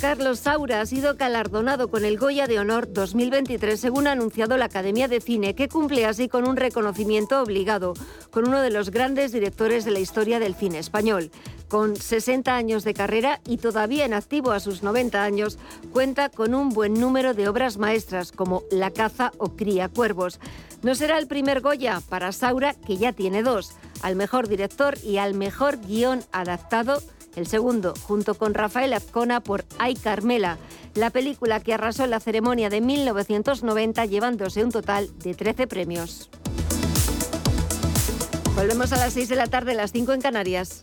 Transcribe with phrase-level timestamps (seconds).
[0.00, 4.64] Carlos Saura ha sido galardonado con el Goya de Honor 2023, según ha anunciado la
[4.64, 7.92] Academia de Cine, que cumple así con un reconocimiento obligado
[8.30, 11.30] con uno de los grandes directores de la historia del cine español.
[11.68, 15.58] Con 60 años de carrera y todavía en activo a sus 90 años,
[15.92, 20.40] cuenta con un buen número de obras maestras como La caza o Cría cuervos.
[20.82, 25.18] No será el primer Goya para Saura, que ya tiene dos, al mejor director y
[25.18, 27.02] al mejor guion adaptado
[27.36, 30.58] el segundo, junto con Rafael Azcona por Ay Carmela,
[30.94, 36.30] la película que arrasó en la ceremonia de 1990 llevándose un total de 13 premios.
[38.54, 40.82] Volvemos a las 6 de la tarde, las 5 en Canarias.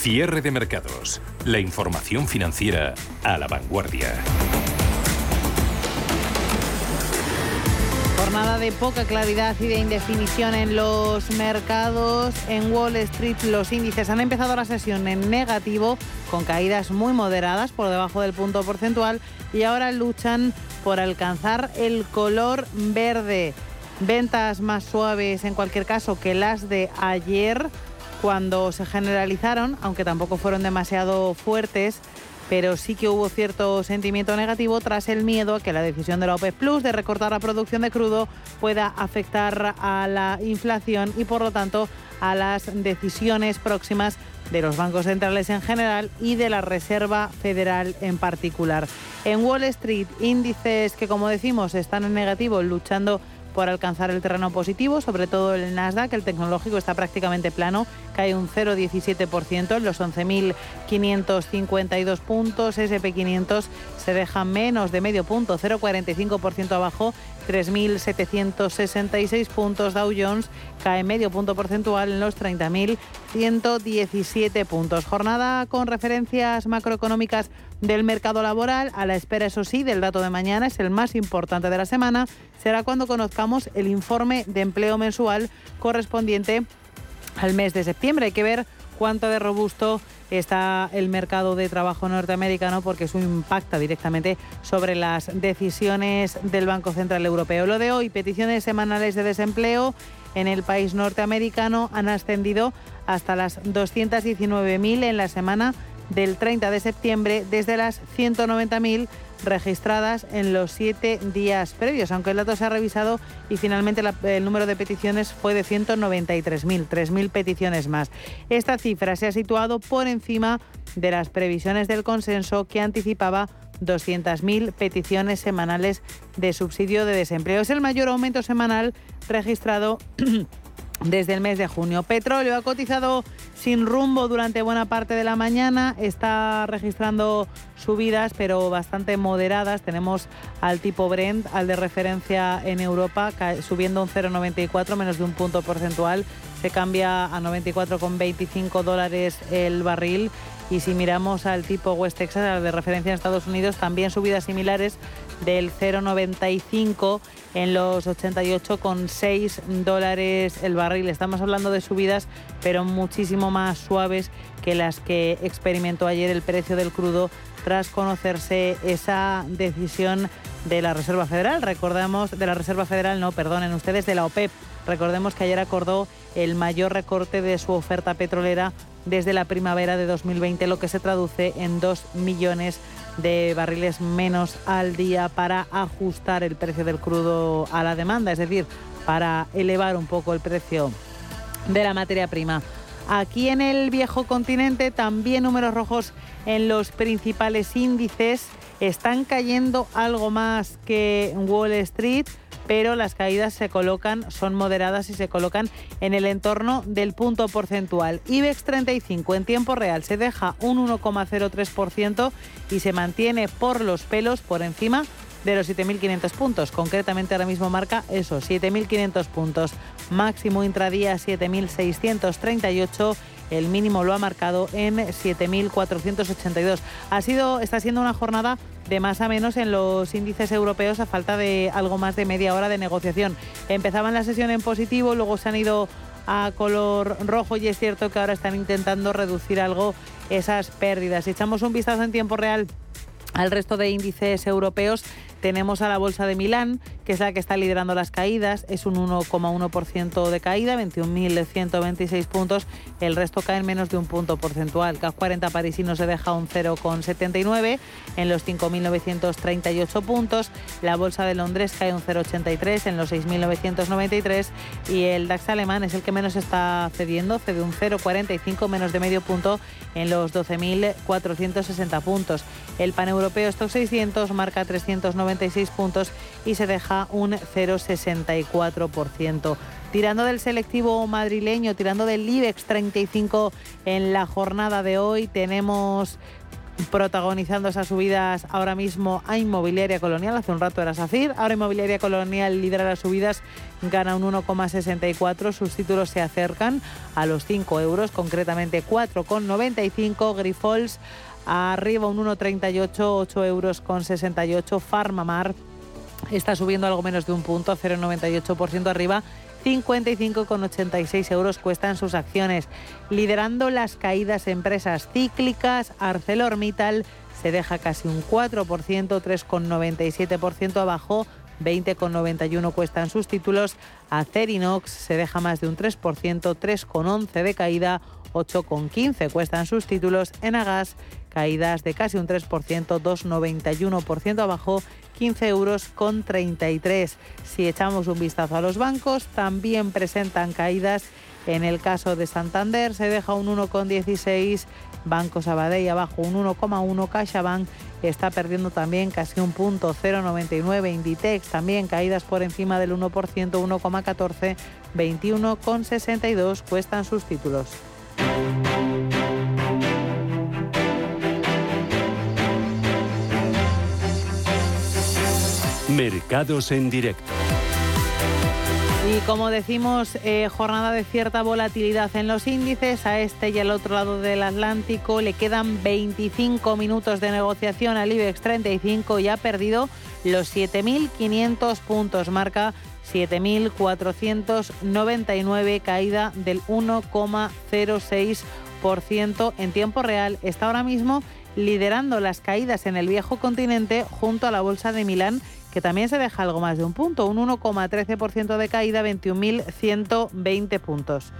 [0.00, 1.20] Cierre de mercados.
[1.44, 4.14] La información financiera a la vanguardia.
[8.16, 12.34] Jornada de poca claridad y de indefinición en los mercados.
[12.48, 15.98] En Wall Street los índices han empezado la sesión en negativo
[16.30, 19.20] con caídas muy moderadas por debajo del punto porcentual
[19.52, 23.52] y ahora luchan por alcanzar el color verde.
[24.00, 27.68] Ventas más suaves en cualquier caso que las de ayer
[28.20, 32.00] cuando se generalizaron, aunque tampoco fueron demasiado fuertes,
[32.48, 36.26] pero sí que hubo cierto sentimiento negativo tras el miedo a que la decisión de
[36.26, 38.28] la OPEP Plus de recortar la producción de crudo
[38.60, 41.88] pueda afectar a la inflación y por lo tanto
[42.20, 44.18] a las decisiones próximas
[44.50, 48.88] de los bancos centrales en general y de la Reserva Federal en particular.
[49.24, 53.20] En Wall Street, índices que como decimos están en negativo luchando
[53.54, 58.34] por alcanzar el terreno positivo, sobre todo el Nasdaq, el tecnológico está prácticamente plano, cae
[58.34, 63.64] un 0,17% en los 11.552 puntos, SP500
[63.98, 67.14] se deja menos de medio punto, 0,45% abajo,
[67.50, 70.48] 3.766 puntos, Dow Jones
[70.84, 75.04] cae medio punto porcentual en los 30.117 puntos.
[75.04, 77.50] Jornada con referencias macroeconómicas
[77.80, 81.16] del mercado laboral, a la espera, eso sí, del dato de mañana, es el más
[81.16, 82.28] importante de la semana,
[82.62, 85.50] será cuando conozcamos el informe de empleo mensual
[85.80, 86.62] correspondiente
[87.36, 88.26] al mes de septiembre.
[88.26, 88.64] Hay que ver
[89.00, 89.98] cuánto de robusto
[90.30, 96.92] está el mercado de trabajo norteamericano porque eso impacta directamente sobre las decisiones del Banco
[96.92, 97.64] Central Europeo.
[97.64, 99.94] Lo de hoy, peticiones semanales de desempleo
[100.34, 102.74] en el país norteamericano han ascendido
[103.06, 105.74] hasta las 219.000 en la semana
[106.10, 109.08] del 30 de septiembre desde las 190.000
[109.44, 114.44] registradas en los siete días previos, aunque el dato se ha revisado y finalmente el
[114.44, 118.10] número de peticiones fue de 193.000, 3.000 peticiones más.
[118.48, 120.60] Esta cifra se ha situado por encima
[120.96, 123.48] de las previsiones del consenso que anticipaba
[123.80, 126.02] 200.000 peticiones semanales
[126.36, 127.62] de subsidio de desempleo.
[127.62, 128.94] Es el mayor aumento semanal
[129.28, 129.98] registrado
[131.04, 132.02] desde el mes de junio.
[132.02, 133.24] Petróleo ha cotizado
[133.54, 139.82] sin rumbo durante buena parte de la mañana, está registrando subidas pero bastante moderadas.
[139.82, 140.28] Tenemos
[140.60, 143.32] al tipo Brent, al de referencia en Europa,
[143.66, 146.24] subiendo un 0,94, menos de un punto porcentual.
[146.60, 150.30] Se cambia a 94,25 dólares el barril.
[150.70, 154.44] Y si miramos al tipo West Texas, al de referencia en Estados Unidos, también subidas
[154.44, 154.98] similares
[155.44, 157.20] del 0,95
[157.54, 161.08] en los 88,6 dólares el barril.
[161.08, 162.28] Estamos hablando de subidas,
[162.62, 164.30] pero muchísimo más suaves
[164.62, 167.30] que las que experimentó ayer el precio del crudo
[167.64, 170.30] tras conocerse esa decisión
[170.64, 171.62] de la Reserva Federal.
[171.62, 174.50] Recordamos, de la Reserva Federal, no, perdonen ustedes, de la OPEP.
[174.86, 178.72] Recordemos que ayer acordó el mayor recorte de su oferta petrolera
[179.04, 182.78] desde la primavera de 2020, lo que se traduce en 2 millones
[183.16, 188.38] de barriles menos al día para ajustar el precio del crudo a la demanda, es
[188.38, 188.66] decir,
[189.06, 190.90] para elevar un poco el precio
[191.68, 192.62] de la materia prima.
[193.08, 196.12] Aquí en el viejo continente también números rojos
[196.46, 198.46] en los principales índices.
[198.78, 202.26] Están cayendo algo más que Wall Street
[202.70, 205.68] pero las caídas se colocan, son moderadas y se colocan
[206.00, 208.20] en el entorno del punto porcentual.
[208.28, 212.30] IBEX 35 en tiempo real se deja un 1,03%
[212.70, 215.02] y se mantiene por los pelos por encima
[215.44, 216.70] de los 7.500 puntos.
[216.70, 219.72] Concretamente ahora mismo marca eso, 7.500 puntos.
[220.10, 223.16] Máximo intradía 7.638
[223.50, 226.78] el mínimo lo ha marcado en 7.482.
[227.10, 228.58] Ha sido, está siendo una jornada
[228.88, 232.54] de más a menos en los índices europeos a falta de algo más de media
[232.54, 233.36] hora de negociación.
[233.68, 235.88] Empezaban la sesión en positivo, luego se han ido
[236.26, 239.94] a color rojo y es cierto que ahora están intentando reducir algo
[240.28, 241.24] esas pérdidas.
[241.24, 242.66] Si echamos un vistazo en tiempo real
[243.34, 245.04] al resto de índices europeos,
[245.40, 248.86] tenemos a la Bolsa de Milán, que es la que está liderando las caídas, es
[248.86, 252.66] un 1,1% de caída, 21.126 puntos,
[253.00, 254.98] el resto cae en menos de un punto porcentual.
[254.98, 257.78] CAC 40 parisino se deja un 0,79
[258.16, 260.50] en los 5.938 puntos,
[260.82, 264.46] la Bolsa de Londres cae un 0,83 en los 6.993
[264.90, 269.00] y el DAX alemán es el que menos está cediendo, cede un 0,45 menos de
[269.00, 269.58] medio punto
[269.94, 272.44] en los 12.460 puntos.
[272.78, 275.29] El paneuropeo Stock 600 marca 390
[275.76, 276.10] puntos
[276.44, 279.56] y se deja un 0,64%.
[279.92, 283.52] Tirando del selectivo madrileño, tirando del IBEX 35
[283.84, 286.18] en la jornada de hoy, tenemos
[286.90, 290.36] protagonizando esas subidas ahora mismo a Inmobiliaria Colonial.
[290.36, 293.42] Hace un rato era SACIR, ahora Inmobiliaria Colonial lidera las subidas,
[293.82, 295.52] gana un 1,64.
[295.52, 296.80] Sus títulos se acercan
[297.14, 300.36] a los 5 euros, concretamente 4,95.
[300.36, 300.98] Grifols
[301.46, 304.80] arriba un 1,38, 8 euros con 68.
[304.80, 305.54] Farmamar
[306.30, 309.22] está subiendo algo menos de un punto, 0,98% arriba.
[309.64, 312.68] 55,86 euros cuestan sus acciones.
[313.10, 317.04] Liderando las caídas empresas cíclicas, ArcelorMittal
[317.40, 321.26] se deja casi un 4%, 3,97% abajo.
[321.62, 323.76] 20,91 cuestan sus títulos.
[324.08, 328.00] Acerinox se deja más de un 3%, 3,11 de caída.
[328.32, 330.32] 8,15 cuestan sus títulos.
[330.40, 330.96] Enagas
[331.30, 332.48] caídas de casi un 3%,
[333.00, 334.82] 2,91% abajo,
[335.18, 337.16] 15 euros con 33.
[337.44, 341.04] Si echamos un vistazo a los bancos, también presentan caídas.
[341.46, 344.64] En el caso de Santander se deja un 1,16,
[345.06, 347.66] Banco Sabadell abajo un 1,1, CaixaBank
[348.02, 354.56] está perdiendo también casi un punto, 0,99, Inditex también caídas por encima del 1%, 1,14,
[354.94, 357.68] 21,62 cuestan sus títulos.
[366.00, 367.22] Mercados en directo.
[369.14, 373.04] Y como decimos, eh, jornada de cierta volatilidad en los índices.
[373.04, 378.12] A este y al otro lado del Atlántico le quedan 25 minutos de negociación al
[378.12, 379.90] IBEX 35 y ha perdido
[380.24, 382.30] los 7.500 puntos.
[382.30, 382.72] Marca
[383.12, 390.38] 7.499, caída del 1,06% en tiempo real.
[390.40, 391.22] Está ahora mismo
[391.56, 396.08] liderando las caídas en el viejo continente junto a la Bolsa de Milán que también
[396.08, 401.32] se deja algo más de un punto, un 1,13% de caída, 21.120 puntos.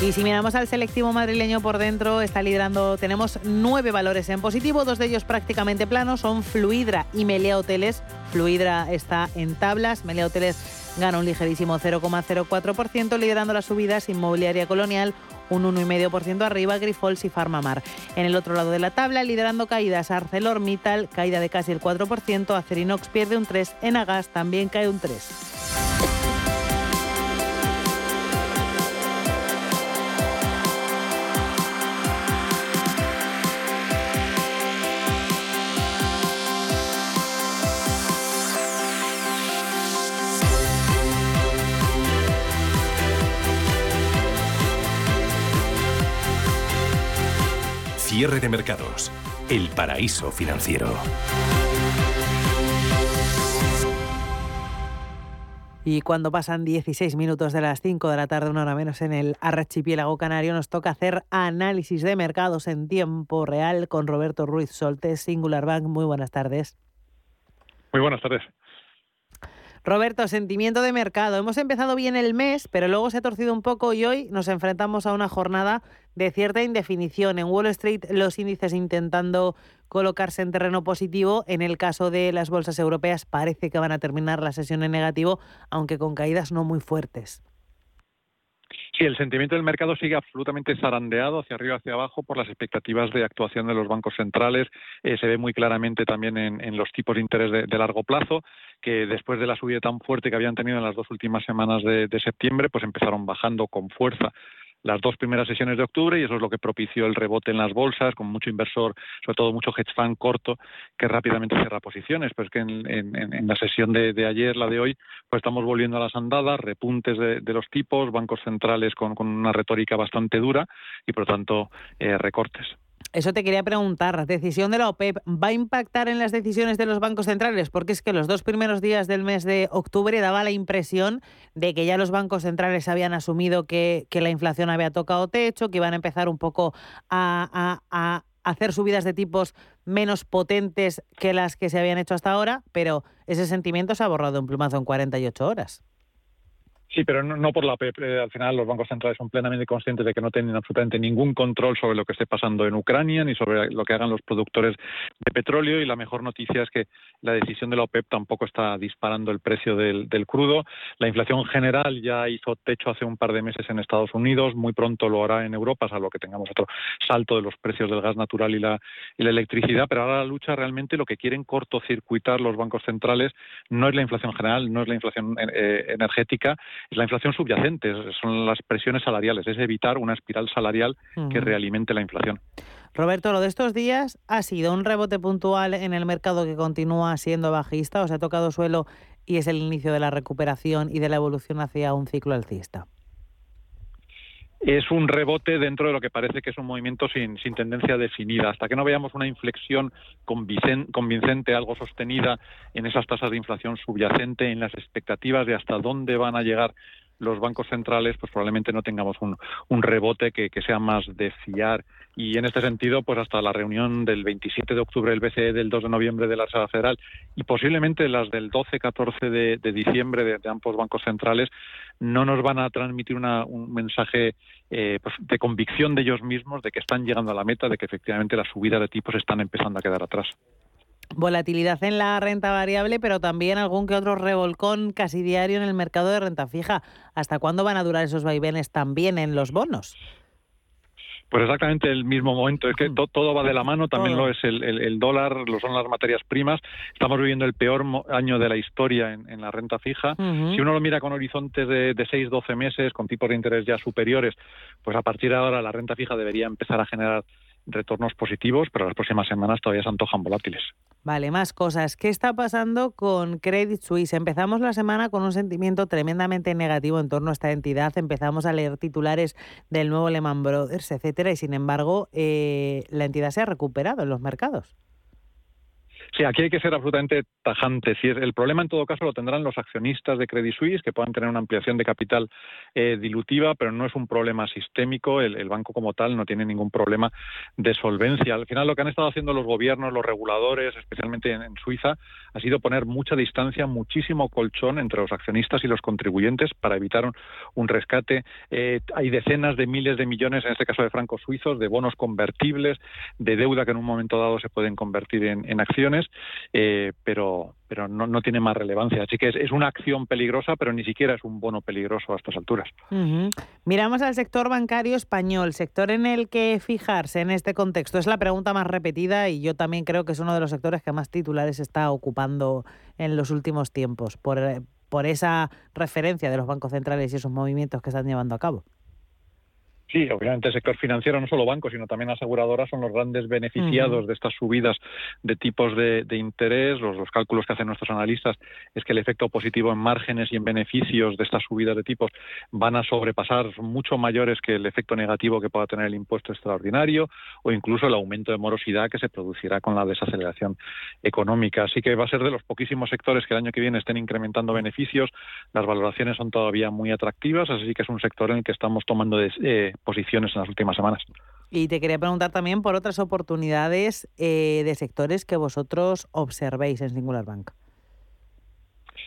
[0.00, 4.84] Y si miramos al selectivo madrileño por dentro, está liderando, tenemos nueve valores en positivo,
[4.84, 8.02] dos de ellos prácticamente planos, son Fluidra y Melea Hoteles.
[8.30, 15.14] Fluidra está en tablas, Melea Hoteles gana un ligerísimo 0,04%, liderando las subidas Inmobiliaria Colonial,
[15.50, 17.82] un 1,5% arriba, Grifols y Farmamar.
[18.16, 22.54] En el otro lado de la tabla, liderando caídas, ArcelorMittal, caída de casi el 4%,
[22.54, 25.57] Acerinox pierde un 3%, Enagas también cae un 3%.
[48.18, 49.12] Cierre de mercados.
[49.48, 50.88] El paraíso financiero.
[55.84, 59.12] Y cuando pasan 16 minutos de las 5 de la tarde, una hora menos en
[59.12, 64.72] el archipiélago canario, nos toca hacer análisis de mercados en tiempo real con Roberto Ruiz
[64.72, 65.84] Soltes, Singular Bank.
[65.84, 66.76] Muy buenas tardes.
[67.92, 68.42] Muy buenas tardes.
[69.88, 71.38] Roberto, sentimiento de mercado.
[71.38, 74.46] Hemos empezado bien el mes, pero luego se ha torcido un poco y hoy nos
[74.48, 75.82] enfrentamos a una jornada
[76.14, 77.38] de cierta indefinición.
[77.38, 79.56] En Wall Street los índices intentando
[79.88, 81.42] colocarse en terreno positivo.
[81.46, 84.90] En el caso de las bolsas europeas parece que van a terminar la sesión en
[84.90, 85.40] negativo,
[85.70, 87.40] aunque con caídas no muy fuertes.
[88.98, 93.12] Sí, el sentimiento del mercado sigue absolutamente zarandeado hacia arriba, hacia abajo por las expectativas
[93.12, 94.66] de actuación de los bancos centrales.
[95.04, 98.42] Eh, se ve muy claramente también en, los tipos de interés de, largo plazo,
[98.82, 101.84] que después de la subida tan fuerte que habían tenido en las dos últimas semanas
[101.84, 104.32] de septiembre, pues empezaron bajando con fuerza
[104.82, 107.58] las dos primeras sesiones de octubre y eso es lo que propició el rebote en
[107.58, 108.94] las bolsas, con mucho inversor,
[109.24, 110.56] sobre todo mucho hedge fund corto,
[110.96, 112.32] que rápidamente cierra posiciones.
[112.34, 114.96] Pues que en, la sesión de, ayer, la de hoy,
[115.28, 119.96] pues estamos volviendo a las andadas, repuntes de, los tipos, bancos centrales con, una retórica
[119.96, 120.66] bastante dura
[121.06, 122.66] y, por lo tanto, eh, recortes.
[123.12, 126.76] Eso te quería preguntar, ¿la decisión de la OPEP va a impactar en las decisiones
[126.76, 127.70] de los bancos centrales?
[127.70, 131.22] Porque es que los dos primeros días del mes de octubre daba la impresión
[131.54, 135.78] de que ya los bancos centrales habían asumido que, la inflación había tocado techo, que
[135.78, 136.74] iban a empezar un poco
[137.08, 142.30] a, a hacer subidas de tipos menos potentes que las que se habían hecho hasta
[142.30, 145.82] ahora, pero ese sentimiento se ha borrado un plumazo en 48 horas.
[146.90, 147.76] Sí, pero no, por la.
[147.78, 151.34] Eh, al final los bancos centrales son plenamente conscientes de que no tienen absolutamente ningún
[151.34, 154.74] control sobre lo que esté pasando en Ucrania ni sobre lo que hagan los productores
[155.18, 156.86] de petróleo y la mejor noticia es que
[157.20, 160.64] la decisión de la OPEP tampoco está disparando el precio del, crudo.
[160.98, 164.72] La inflación general ya hizo techo hace un par de meses en Estados Unidos, muy
[164.72, 166.66] pronto lo hará en Europa, salvo que tengamos otro
[167.06, 168.78] salto de los precios del gas natural y la,
[169.18, 173.32] electricidad, pero ahora la lucha realmente lo que quieren cortocircuitar los bancos centrales
[173.68, 176.56] no es la inflación general, no es la inflación eh, energética,
[176.90, 180.96] la inflación subyacente, son las presiones salariales, es evitar una espiral salarial
[181.30, 182.40] que realimente la inflación.
[182.94, 187.16] Roberto, lo de estos días ha sido un rebote puntual en el mercado que continúa
[187.16, 188.86] siendo bajista, o se ha tocado suelo
[189.26, 192.86] y es el inicio de la recuperación y de la evolución hacia un ciclo alcista
[194.60, 198.50] es un rebote dentro de lo que parece que es un movimiento sin, tendencia definida.
[198.50, 199.92] Hasta que no veamos una inflexión
[200.24, 202.38] convincente, algo sostenida
[202.74, 206.74] en esas tasas de inflación subyacente, en las expectativas de hasta dónde van a llegar
[207.18, 211.84] los bancos centrales, pues probablemente no tengamos un, rebote que, sea más de fiar.
[212.16, 215.70] Y en este sentido, pues hasta la reunión del 27 de octubre del BCE, del
[215.70, 216.98] 2 de noviembre de la Reserva Federal
[217.36, 221.48] y posiblemente las del 12-14 de, diciembre de, ambos bancos centrales,
[222.00, 224.34] no nos van a transmitir un mensaje
[224.70, 227.76] eh, pues, de convicción de ellos mismos de que están llegando a la meta, de
[227.76, 230.26] que efectivamente las subidas de tipos están empezando a quedar atrás.
[231.14, 235.74] Volatilidad en la renta variable, pero también algún que otro revolcón casi diario en el
[235.74, 236.82] mercado de renta fija.
[237.14, 239.96] ¿Hasta cuándo van a durar esos vaivenes también en los bonos?
[241.28, 244.38] Pues exactamente el mismo momento, es que todo va de la mano, también lo es
[244.42, 246.58] el, dólar, lo son las materias primas.
[246.94, 250.14] Estamos viviendo el peor año de la historia en, la renta fija.
[250.16, 253.66] Si uno lo mira con horizontes de, de 6, 12 meses, con tipos de interés
[253.66, 254.34] ya superiores,
[254.82, 257.24] pues a partir de ahora la renta fija debería empezar a generar
[257.68, 260.62] retornos positivos, pero las próximas semanas todavía se antojan volátiles.
[261.04, 261.96] Vale, más cosas.
[261.96, 264.12] ¿Qué está pasando con Credit Suisse?
[264.12, 267.96] Empezamos la semana con un sentimiento tremendamente negativo en torno a esta entidad.
[267.96, 269.36] Empezamos a leer titulares
[269.70, 274.08] del nuevo Lehman Brothers, etcétera, y sin embargo, eh, la entidad se ha recuperado en
[274.08, 274.76] los mercados.
[276.16, 277.96] Sí, aquí hay que ser absolutamente tajante.
[278.02, 281.28] El problema en todo caso lo tendrán los accionistas de Credit Suisse, que puedan tener
[281.28, 282.28] una ampliación de capital
[282.74, 285.20] eh, dilutiva, pero no es un problema sistémico.
[285.20, 287.10] El, banco como tal no tiene ningún problema
[287.56, 288.34] de solvencia.
[288.34, 291.96] Al final lo que han estado haciendo los gobiernos, los reguladores, especialmente en, Suiza,
[292.34, 297.10] ha sido poner mucha distancia, muchísimo colchón entre los accionistas y los contribuyentes para evitar
[297.54, 298.24] un, rescate.
[298.50, 301.94] Eh, hay decenas de miles de millones, en este caso de francos suizos, de bonos
[301.96, 302.78] convertibles,
[303.18, 305.97] de deuda que en un momento dado se pueden convertir en, acciones,
[306.52, 309.02] eh, pero, pero no, tiene más relevancia.
[309.02, 312.36] Así que es, una acción peligrosa, pero ni siquiera es un bono peligroso a estas
[312.36, 312.68] alturas.
[313.64, 317.98] Miramos al sector bancario español, sector en el que fijarse en este contexto.
[317.98, 320.82] Es la pregunta más repetida y yo también creo que es uno de los sectores
[320.82, 322.64] que más titulares está ocupando
[322.96, 324.40] en los últimos tiempos, por,
[324.88, 328.64] por esa referencia de los bancos centrales y esos movimientos que están llevando a cabo.
[329.90, 334.06] Sí, obviamente el sector financiero, no solo bancos, sino también aseguradoras, son los grandes beneficiados
[334.06, 334.76] de estas subidas
[335.22, 336.78] de tipos de, interés.
[336.78, 338.36] Los, los, cálculos que hacen nuestros analistas
[338.74, 342.10] es que el efecto positivo en márgenes y en beneficios de estas subidas de tipos
[342.50, 347.08] van a sobrepasar mucho mayores que el efecto negativo que pueda tener el impuesto extraordinario
[347.42, 350.58] o incluso el aumento de morosidad que se producirá con la desaceleración
[351.02, 351.64] económica.
[351.64, 353.96] Así que va a ser de los poquísimos sectores que el año que viene estén
[353.96, 355.08] incrementando beneficios.
[355.54, 358.84] Las valoraciones son todavía muy atractivas, así que es un sector en el que estamos
[358.84, 361.02] tomando de, eh, posiciones en las últimas semanas.
[361.50, 366.90] Y te quería preguntar también por otras oportunidades eh, de sectores que vosotros observéis en
[366.90, 367.50] Singular Bank.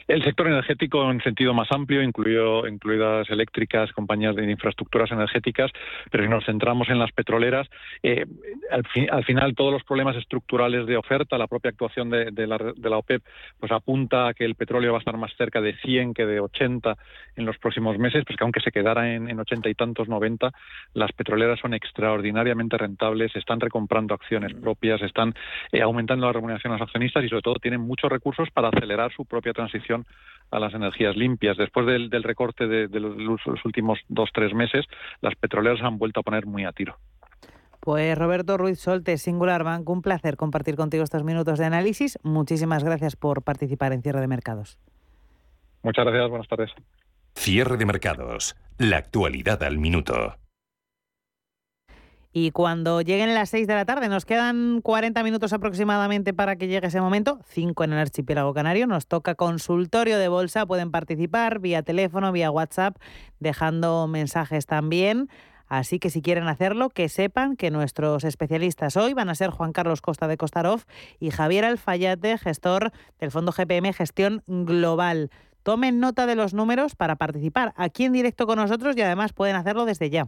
[0.08, 5.72] El sector energético en sentido más amplio, incluido, incluidas eléctricas, compañías de infraestructuras energéticas,
[6.10, 7.67] pero si nos centramos en las petroleras,
[8.03, 8.25] eh,
[8.72, 12.98] al, final todos los problemas estructurales de oferta, la propia actuación de, la, de, la,
[12.98, 13.24] OPEP,
[13.60, 16.39] pues apunta a que el petróleo va a estar más cerca de 100 que de
[16.39, 16.98] 80
[17.36, 20.51] en los próximos meses, pues que aunque se quedara en, 80 y tantos 90,
[20.93, 25.34] las petroleras son extraordinariamente rentables, están recomprando acciones propias, están
[25.72, 29.12] eh, aumentando la remuneración a los accionistas y sobre todo tienen muchos recursos para acelerar
[29.13, 30.00] su propia transición
[30.51, 31.58] a las energías limpias.
[31.58, 34.86] Después del, recorte de, los, últimos dos tres meses,
[35.22, 36.98] las petroleras han vuelto a poner muy a tiro.
[37.79, 42.20] Pues Roberto Ruiz Solte, Singular Bank, un placer compartir contigo estos minutos de análisis.
[42.22, 44.77] Muchísimas gracias por participar en Cierre de Mercados.
[45.81, 46.72] Muchas gracias, buenas tardes.
[47.33, 50.35] Cierre de Mercados, la actualidad al minuto.
[52.33, 56.67] Y cuando lleguen las 6 de la tarde, nos quedan 40 minutos aproximadamente para que
[56.67, 61.59] llegue ese momento, 5 en el archipiélago canario, nos toca consultorio de bolsa, pueden participar
[61.59, 62.96] vía teléfono, vía WhatsApp,
[63.39, 65.29] dejando mensajes también.
[65.67, 69.74] Así que si quieren hacerlo, que sepan que nuestros especialistas hoy van a ser Juan
[69.74, 70.83] Carlos Costa de Costarov
[71.20, 75.31] y Javier Alfayate, gestor del Fondo GPM Gestión Global.
[75.63, 79.55] Tomen nota de los números para participar aquí en directo con nosotros y además pueden
[79.55, 80.27] hacerlo desde ya.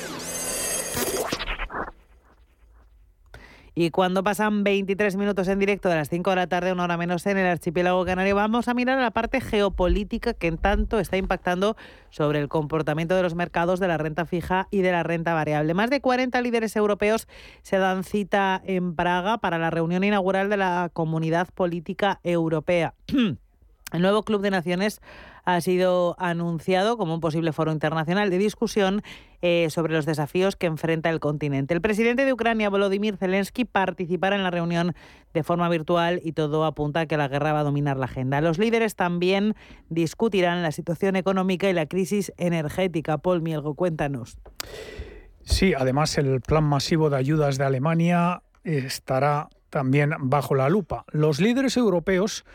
[3.73, 6.97] Y cuando pasan 23 minutos en directo de las 5 de la tarde, una hora
[6.97, 11.15] menos en el archipiélago canario, vamos a mirar la parte geopolítica que en tanto está
[11.15, 11.77] impactando
[12.09, 15.73] sobre el comportamiento de los mercados de la renta fija y de la renta variable.
[15.73, 17.29] Más de 40 líderes europeos
[17.61, 22.93] se dan cita en Praga para la reunión inaugural de la Comunidad Política Europea.
[23.93, 25.01] El nuevo Club de Naciones
[25.43, 29.01] ha sido anunciado como un posible foro internacional de discusión
[29.41, 31.73] eh, sobre los desafíos que enfrenta el continente.
[31.73, 34.93] El presidente de Ucrania, Volodymyr Zelensky, participará en la reunión
[35.33, 38.41] de forma virtual y todo apunta a que la guerra va a dominar la agenda.
[38.41, 39.55] Los líderes también
[39.89, 43.17] discutirán la situación económica y la crisis energética.
[43.17, 44.37] Paul Mielgo, cuéntanos.
[45.43, 51.05] Sí, además el plan masivo de ayudas de Alemania estará también bajo la lupa.
[51.11, 52.45] Los líderes europeos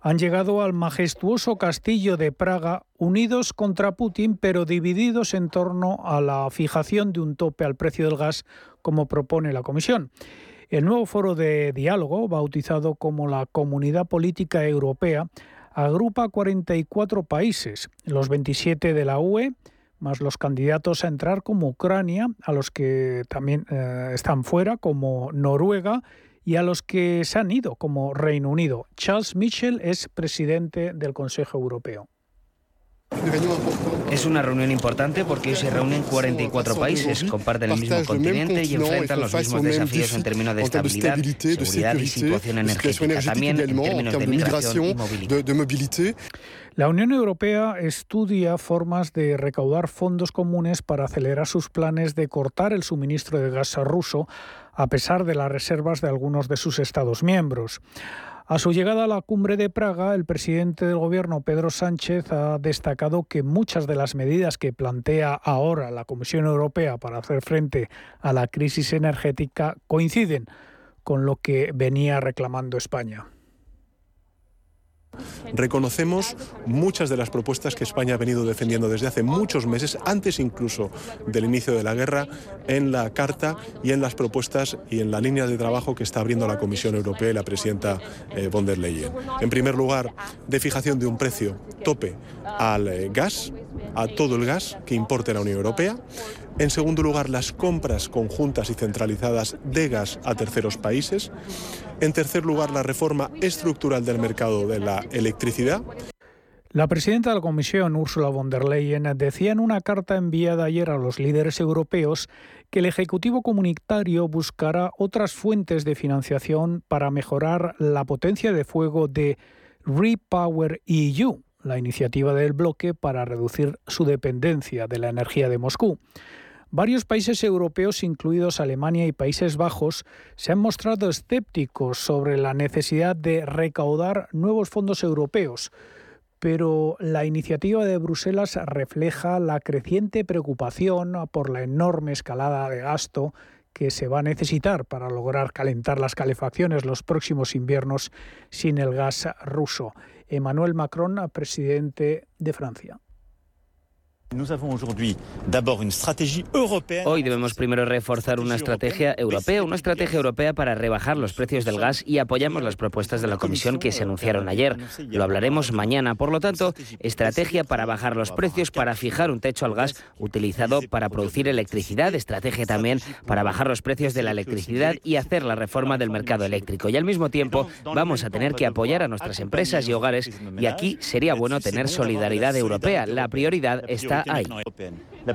[0.00, 6.20] han llegado al majestuoso castillo de Praga unidos contra Putin, pero divididos en torno a
[6.20, 8.44] la fijación de un tope al precio del gas,
[8.82, 10.10] como propone la Comisión.
[10.68, 15.28] El nuevo foro de diálogo, bautizado como la Comunidad Política Europea,
[15.72, 19.52] agrupa 44 países, los 27 de la UE,
[19.98, 25.32] más los candidatos a entrar como Ucrania, a los que también eh, están fuera, como
[25.32, 26.02] Noruega,
[26.48, 28.86] y a los que se han ido, como Reino Unido.
[28.96, 32.08] Charles Michel es presidente del Consejo Europeo.
[34.10, 38.76] Es una reunión importante porque hoy se reúnen 44 países, comparten el mismo continente y
[38.76, 44.18] enfrentan los mismos desafíos en términos de estabilidad, seguridad y situación energética, también en términos
[44.18, 46.14] de migración y movilidad.
[46.74, 52.72] La Unión Europea estudia formas de recaudar fondos comunes para acelerar sus planes de cortar
[52.72, 54.28] el suministro de gas ruso,
[54.78, 57.80] a pesar de las reservas de algunos de sus Estados miembros.
[58.46, 62.58] A su llegada a la cumbre de Praga, el presidente del gobierno, Pedro Sánchez, ha
[62.58, 67.90] destacado que muchas de las medidas que plantea ahora la Comisión Europea para hacer frente
[68.20, 70.46] a la crisis energética coinciden
[71.02, 73.26] con lo que venía reclamando España.
[75.54, 80.38] Reconocemos muchas de las propuestas que España ha venido defendiendo desde hace muchos meses, antes
[80.38, 80.90] incluso
[81.26, 82.28] del inicio de la guerra,
[82.66, 86.20] en la carta y en las propuestas y en la línea de trabajo que está
[86.20, 87.98] abriendo la Comisión Europea y la presidenta
[88.36, 89.12] eh, von der Leyen.
[89.40, 90.14] En primer lugar,
[90.46, 92.14] de fijación de un precio tope
[92.58, 93.52] al eh, gas,
[93.94, 95.96] a todo el gas que importe la Unión Europea.
[96.58, 101.30] En segundo lugar, las compras conjuntas y centralizadas de gas a terceros países.
[102.00, 105.82] En tercer lugar, la reforma estructural del mercado de la electricidad.
[106.70, 110.90] La presidenta de la Comisión, Ursula von der Leyen, decía en una carta enviada ayer
[110.90, 112.28] a los líderes europeos
[112.70, 119.06] que el Ejecutivo Comunitario buscará otras fuentes de financiación para mejorar la potencia de fuego
[119.06, 119.38] de
[119.84, 126.00] Repower EU, la iniciativa del bloque para reducir su dependencia de la energía de Moscú.
[126.70, 130.04] Varios países europeos, incluidos Alemania y Países Bajos,
[130.36, 135.72] se han mostrado escépticos sobre la necesidad de recaudar nuevos fondos europeos,
[136.38, 143.32] pero la iniciativa de Bruselas refleja la creciente preocupación por la enorme escalada de gasto
[143.72, 148.12] que se va a necesitar para lograr calentar las calefacciones los próximos inviernos
[148.50, 149.94] sin el gas ruso.
[150.28, 153.00] Emmanuel Macron, presidente de Francia.
[157.06, 161.78] Hoy debemos primero reforzar una estrategia europea, una estrategia europea para rebajar los precios del
[161.78, 164.76] gas y apoyamos las propuestas de la Comisión que se anunciaron ayer.
[165.08, 166.14] Lo hablaremos mañana.
[166.14, 170.82] Por lo tanto, estrategia para bajar los precios, para fijar un techo al gas utilizado
[170.82, 175.54] para producir electricidad, estrategia también para bajar los precios de la electricidad y hacer la
[175.54, 176.90] reforma del mercado eléctrico.
[176.90, 180.66] Y al mismo tiempo vamos a tener que apoyar a nuestras empresas y hogares y
[180.66, 183.06] aquí sería bueno tener solidaridad europea.
[183.06, 185.32] La prioridad está la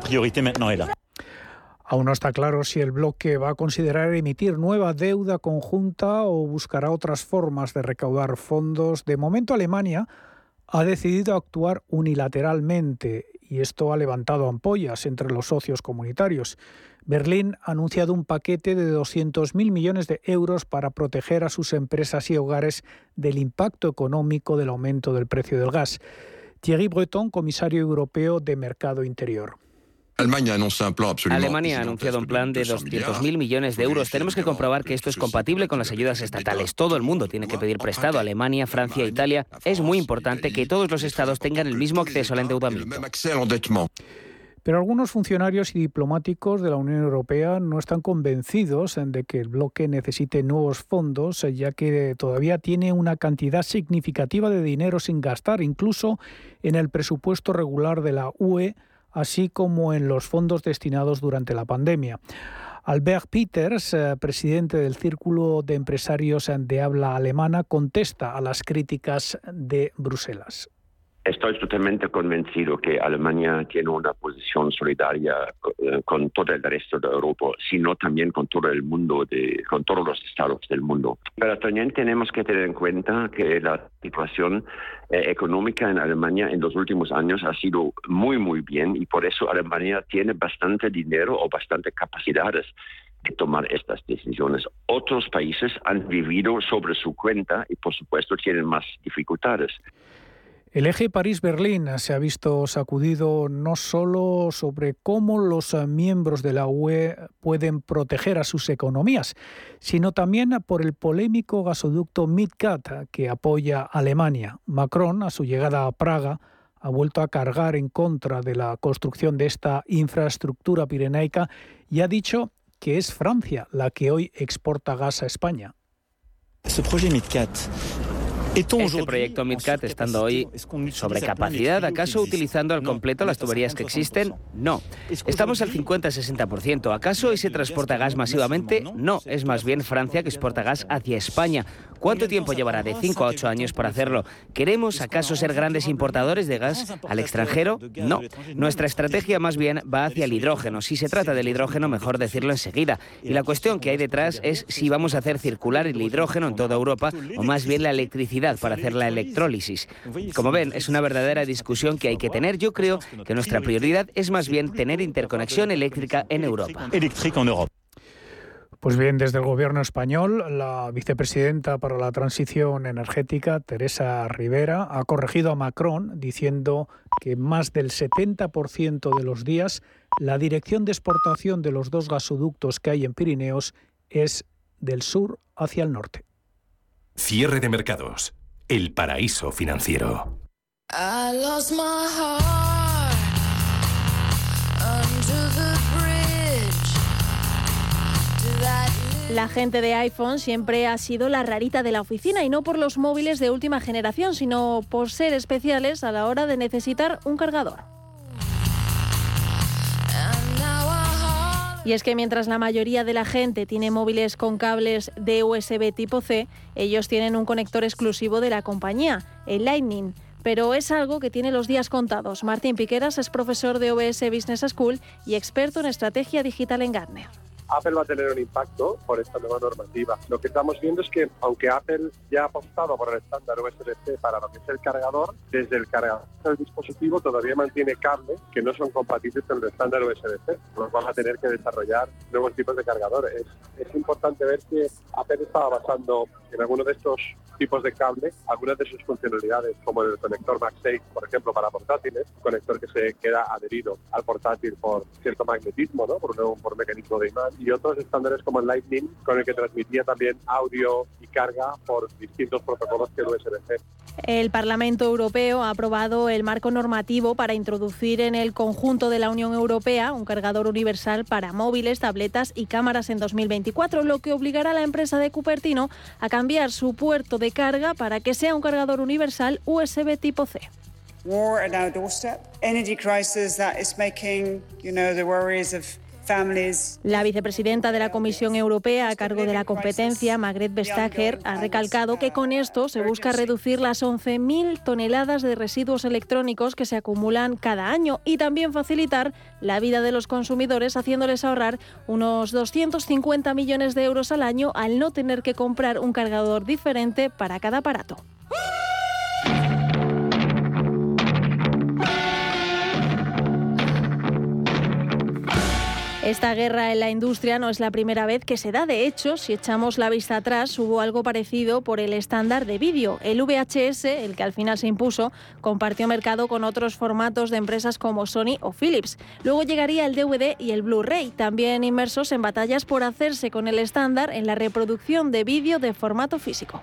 [1.85, 6.47] Aún no está claro si el bloque va a considerar emitir nueva deuda conjunta o
[6.47, 9.05] buscará otras formas de recaudar fondos.
[9.05, 10.07] De momento, Alemania
[10.67, 16.57] ha decidido actuar unilateralmente y esto ha levantado ampollas entre los socios comunitarios.
[17.05, 22.29] Berlín ha anunciado un paquete de 200.000 millones de euros para proteger a sus empresas
[22.31, 22.83] y hogares
[23.15, 25.99] del impacto económico del aumento del precio del gas.
[26.63, 29.58] Thierry Breton, comisario europeo de Mercado Interior.
[30.17, 34.10] Alemania ha anunciado un plan de 200.000 millones de euros.
[34.10, 36.73] Tenemos que comprobar que esto es compatible con las ayudas estatales.
[36.73, 38.17] Todo el mundo tiene que pedir prestado.
[38.17, 39.45] Alemania, Francia, Italia.
[39.65, 42.95] Es muy importante que todos los estados tengan el mismo acceso al endeudamiento.
[44.63, 49.49] Pero algunos funcionarios y diplomáticos de la Unión Europea no están convencidos de que el
[49.49, 55.62] bloque necesite nuevos fondos, ya que todavía tiene una cantidad significativa de dinero sin gastar,
[55.62, 56.17] incluso
[56.63, 58.76] en el presupuesto regular de la UE,
[59.12, 62.21] así como en los fondos destinados durante la pandemia.
[62.86, 69.38] Albert Peters, eh, presidente del Círculo de Empresarios de Habla Alemana, contesta a las críticas
[69.52, 70.69] de Bruselas.
[71.25, 75.33] Estoy totalmente convencido que Alemania tiene una posición solidaria
[75.77, 79.86] eh, con todo el resto de Europa, sino también con todo el mundo, de, con
[79.86, 81.17] todos los estados del mundo.
[81.36, 84.65] Pero también tenemos que tener en cuenta que la situación
[85.09, 89.25] eh, económica en Alemania en los últimos años ha sido muy, muy bien y por
[89.25, 92.65] eso Alemania tiene bastante dinero o bastante capacidades
[93.23, 94.65] de tomar estas decisiones.
[94.88, 99.71] Otros países han vivido sobre su cuenta y por supuesto tienen más dificultades.
[100.73, 106.65] El eje París-Berlín se ha visto sacudido no solo sobre cómo los miembros de la
[106.65, 109.36] UE pueden proteger a sus economías,
[109.79, 114.62] sino también por el polémico gasoducto Midcat que apoya Alemania.
[114.65, 116.39] Macron, a su llegada a Praga,
[116.81, 121.51] ha vuelto a cargar en contra de la construcción de esta infraestructura pirenaica
[121.88, 125.75] y ha dicho que es Francia la que hoy exporta gas a España.
[126.63, 126.81] Este
[128.55, 130.47] este proyecto MidCat, estando hoy
[130.91, 134.33] sobre capacidad, ¿acaso utilizando al completo las tuberías que existen?
[134.53, 134.81] No.
[135.09, 136.93] Estamos al 50-60%.
[136.93, 138.83] ¿Acaso hoy se transporta gas masivamente?
[138.95, 139.21] No.
[139.25, 141.65] Es más bien Francia que exporta gas hacia España.
[141.99, 142.83] ¿Cuánto tiempo llevará?
[142.83, 144.25] De 5 a 8 años para hacerlo.
[144.53, 147.79] ¿Queremos acaso ser grandes importadores de gas al extranjero?
[147.95, 148.21] No.
[148.55, 150.81] Nuestra estrategia más bien va hacia el hidrógeno.
[150.81, 152.99] Si se trata del hidrógeno, mejor decirlo enseguida.
[153.23, 156.55] Y la cuestión que hay detrás es si vamos a hacer circular el hidrógeno en
[156.55, 159.88] toda Europa o más bien la electricidad para hacer la electrólisis.
[160.36, 162.58] Como ven, es una verdadera discusión que hay que tener.
[162.58, 166.89] Yo creo que nuestra prioridad es más bien tener interconexión eléctrica en Europa.
[168.84, 175.06] Pues bien, desde el Gobierno español, la vicepresidenta para la transición energética, Teresa Rivera, ha
[175.06, 176.89] corregido a Macron diciendo
[177.21, 179.82] que más del 70% de los días
[180.19, 183.73] la dirección de exportación de los dos gasoductos que hay en Pirineos
[184.10, 184.43] es
[184.82, 186.25] del sur hacia el norte.
[187.15, 188.34] Cierre de mercados.
[188.67, 190.39] El paraíso financiero.
[199.30, 202.80] La gente de iPhone siempre ha sido la rarita de la oficina y no por
[202.80, 207.38] los móviles de última generación, sino por ser especiales a la hora de necesitar un
[207.38, 207.86] cargador.
[211.85, 215.93] Y es que mientras la mayoría de la gente tiene móviles con cables de USB
[215.93, 220.13] tipo C, ellos tienen un conector exclusivo de la compañía, el Lightning.
[220.43, 222.43] Pero es algo que tiene los días contados.
[222.43, 227.27] Martín Piqueras es profesor de OBS Business School y experto en estrategia digital en Gartner.
[227.67, 230.17] Apple va a tener un impacto por esta nueva normativa.
[230.30, 234.17] Lo que estamos viendo es que, aunque Apple ya ha apostado por el estándar USB-C
[234.19, 238.62] para lo que es el cargador, desde el cargador del dispositivo todavía mantiene cables que
[238.62, 242.10] no son compatibles con el estándar USB-C, por lo cual va a tener que desarrollar
[242.32, 243.45] nuevos tipos de cargadores.
[243.78, 247.21] Es, importante ver que Apple estaba basando en algunos de estos
[247.58, 252.26] tipos de cable algunas de sus funcionalidades, como el conector MagSafe, por ejemplo, para portátiles,
[252.41, 256.17] conector que se queda adherido al portátil por cierto magnetismo, ¿no?
[256.17, 259.53] por, un, por mecanismo de imán, y otros estándares como el Lightning, con el que
[259.53, 263.77] transmitía también audio y carga por distintos protocolos que el USB-C.
[264.21, 269.29] El Parlamento Europeo ha aprobado el marco normativo para introducir en el conjunto de la
[269.31, 274.71] Unión Europea un cargador universal para móviles, tabletas y cámaras en 2024, lo que obligará
[274.71, 275.89] a la empresa de Cupertino
[276.19, 280.61] a cambiar su puerto de carga para que sea un cargador universal USB tipo C.
[281.25, 285.85] War at our doorstep, energy crisis that is making, you know, the worries of
[287.03, 292.17] la vicepresidenta de la Comisión Europea a cargo de la competencia, Margrethe Vestager, ha recalcado
[292.17, 297.57] que con esto se busca reducir las 11.000 toneladas de residuos electrónicos que se acumulan
[297.57, 303.95] cada año y también facilitar la vida de los consumidores haciéndoles ahorrar unos 250 millones
[303.95, 308.17] de euros al año al no tener que comprar un cargador diferente para cada aparato.
[316.23, 318.86] Esta guerra en la industria no es la primera vez que se da.
[318.86, 323.19] De hecho, si echamos la vista atrás, hubo algo parecido por el estándar de vídeo.
[323.21, 327.97] El VHS, el que al final se impuso, compartió mercado con otros formatos de empresas
[327.97, 329.17] como Sony o Philips.
[329.43, 333.77] Luego llegaría el DVD y el Blu-ray, también inmersos en batallas por hacerse con el
[333.77, 336.81] estándar en la reproducción de vídeo de formato físico.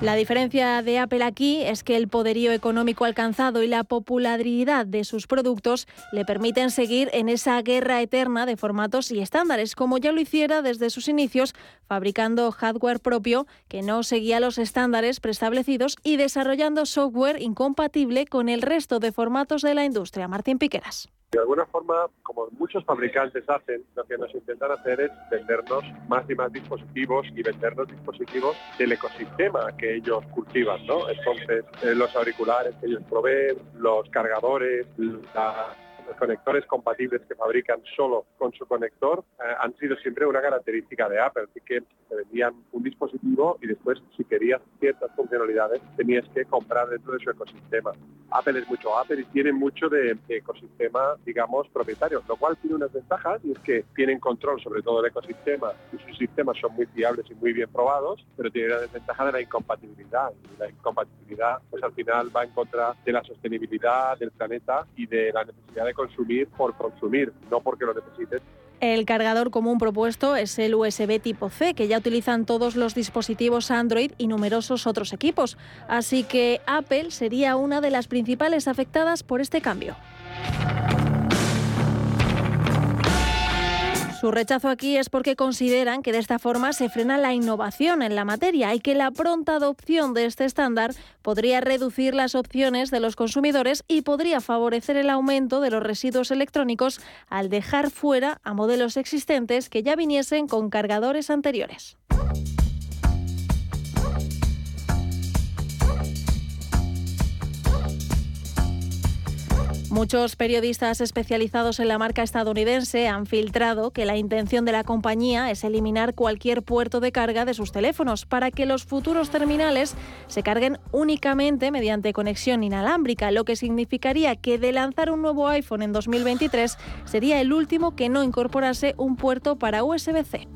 [0.00, 5.02] La diferencia de Apple aquí es que el poderío económico alcanzado y la popularidad de
[5.02, 10.12] sus productos le permiten seguir en esa guerra eterna de formatos y estándares, como ya
[10.12, 11.52] lo hiciera desde sus inicios,
[11.88, 18.62] fabricando hardware propio que no seguía los estándares preestablecidos y desarrollando software incompatible con el
[18.62, 20.28] resto de formatos de la industria.
[20.28, 21.08] Martín Piqueras.
[21.30, 26.24] De alguna forma, como muchos fabricantes hacen, lo que nos intentan hacer es vendernos más
[26.30, 31.08] y más dispositivos y vendernos dispositivos del ecosistema que ellos cultivan, ¿no?
[31.08, 37.80] Entonces, eh, los auriculares que ellos proveen, los cargadores, la los conectores compatibles que fabrican
[37.96, 42.14] solo con su conector eh, han sido siempre una característica de Apple, así que te
[42.14, 47.30] vendían un dispositivo y después si querías ciertas funcionalidades tenías que comprar dentro de su
[47.30, 47.92] ecosistema.
[48.30, 52.92] Apple es mucho Apple y tiene mucho de, ecosistema, digamos, propietario, lo cual tiene unas
[52.92, 56.86] ventajas y es que tienen control sobre todo el ecosistema y sus sistemas son muy
[56.86, 61.58] fiables y muy bien probados, pero tiene la desventaja de la incompatibilidad y la incompatibilidad
[61.70, 65.86] pues al final va en contra de la sostenibilidad del planeta y de la necesidad
[65.86, 68.40] de consumir por consumir, no porque lo necesites.
[68.80, 73.72] El cargador común propuesto es el USB tipo C, que ya utilizan todos los dispositivos
[73.72, 75.58] Android y numerosos otros equipos.
[75.88, 79.96] Así que Apple sería una de las principales afectadas por este cambio.
[84.28, 88.14] Su rechazo aquí es porque consideran que de esta forma se frena la innovación en
[88.14, 93.00] la materia y que la pronta adopción de este estándar podría reducir las opciones de
[93.00, 98.52] los consumidores y podría favorecer el aumento de los residuos electrónicos al dejar fuera a
[98.52, 101.96] modelos existentes que ya viniesen con cargadores anteriores.
[109.90, 115.50] Muchos periodistas especializados en la marca estadounidense han filtrado que la intención de la compañía
[115.50, 119.94] es eliminar cualquier puerto de carga de sus teléfonos para que los futuros terminales
[120.26, 125.80] se carguen únicamente mediante conexión inalámbrica, lo que significaría que de lanzar un nuevo iPhone
[125.80, 130.48] en 2023 sería el último que no incorporase un puerto para USB-C.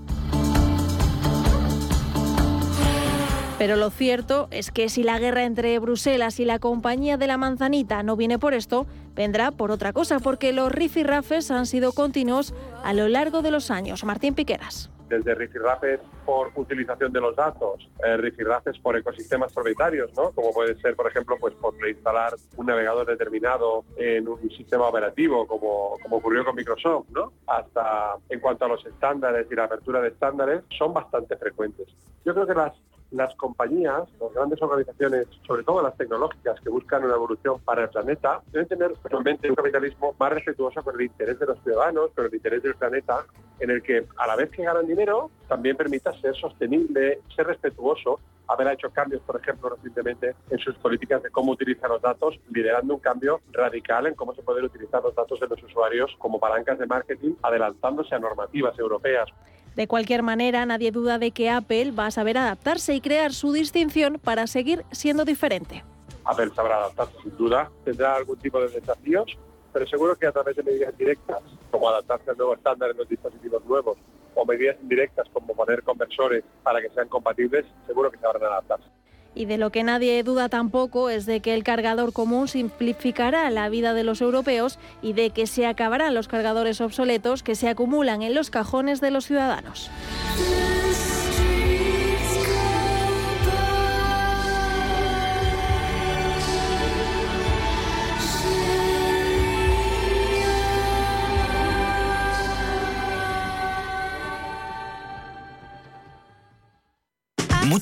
[3.63, 7.37] Pero lo cierto es que si la guerra entre Bruselas y la compañía de la
[7.37, 12.55] manzanita no viene por esto, vendrá por otra cosa, porque los rifirrafes han sido continuos
[12.83, 14.03] a lo largo de los años.
[14.03, 20.31] Martín Piqueras desde rifirrafes por utilización de los datos, eh, rifirrafes por ecosistemas propietarios, ¿no?
[20.31, 25.47] como puede ser, por ejemplo, pues por reinstalar un navegador determinado en un sistema operativo,
[25.47, 27.31] como, como ocurrió con Microsoft, ¿no?
[27.47, 31.89] hasta en cuanto a los estándares y la apertura de estándares, son bastante frecuentes.
[32.25, 32.73] Yo creo que las
[33.13, 37.91] las compañías, las grandes organizaciones, sobre todo las tecnológicas que buscan una evolución para el
[37.91, 42.27] planeta, deben tener realmente un capitalismo más respetuoso con el interés de los ciudadanos, con
[42.27, 43.25] el interés del planeta,
[43.61, 48.19] en el que a la vez que ganan dinero, también permita ser sostenible, ser respetuoso,
[48.49, 52.95] haber hecho cambios, por ejemplo, recientemente en sus políticas de cómo utilizar los datos, liderando
[52.95, 56.79] un cambio radical en cómo se pueden utilizar los datos de los usuarios como palancas
[56.79, 59.29] de marketing, adelantándose a normativas europeas.
[59.77, 63.53] De cualquier manera, nadie duda de que Apple va a saber adaptarse y crear su
[63.53, 65.83] distinción para seguir siendo diferente.
[66.25, 69.37] Apple sabrá adaptarse sin duda, tendrá algún tipo de desafíos,
[69.73, 71.39] pero seguro que a través de medidas directas,
[71.71, 73.99] como adaptarse al nuevo estándar en los dispositivos nuevos,
[74.35, 78.87] o medidas indirectas como poner conversores para que sean compatibles, seguro que sabrán adaptarse.
[79.35, 83.69] Y de lo que nadie duda tampoco es de que el cargador común simplificará la
[83.69, 88.23] vida de los europeos y de que se acabarán los cargadores obsoletos que se acumulan
[88.23, 89.91] en los cajones de los ciudadanos.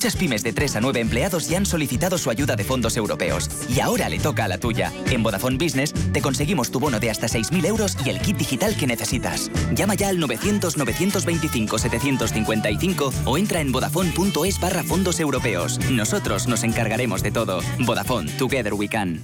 [0.01, 3.47] Muchas pymes de 3 a 9 empleados ya han solicitado su ayuda de fondos europeos.
[3.69, 4.91] Y ahora le toca a la tuya.
[5.11, 8.75] En Vodafone Business te conseguimos tu bono de hasta 6.000 euros y el kit digital
[8.75, 9.51] que necesitas.
[9.75, 15.79] Llama ya al 900-925-755 o entra en vodafone.es barra fondos europeos.
[15.91, 17.61] Nosotros nos encargaremos de todo.
[17.77, 19.23] Vodafone, Together We Can.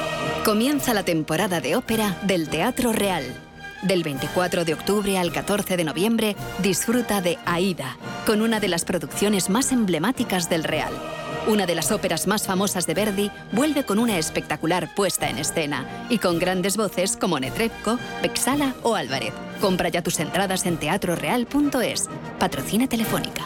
[0.45, 3.23] Comienza la temporada de ópera del Teatro Real.
[3.83, 8.83] Del 24 de octubre al 14 de noviembre, disfruta de Aida, con una de las
[8.83, 10.91] producciones más emblemáticas del Real.
[11.45, 16.07] Una de las óperas más famosas de Verdi vuelve con una espectacular puesta en escena
[16.09, 19.33] y con grandes voces como Netrebko, Bexala o Álvarez.
[19.61, 22.09] Compra ya tus entradas en teatroreal.es.
[22.39, 23.45] Patrocina Telefónica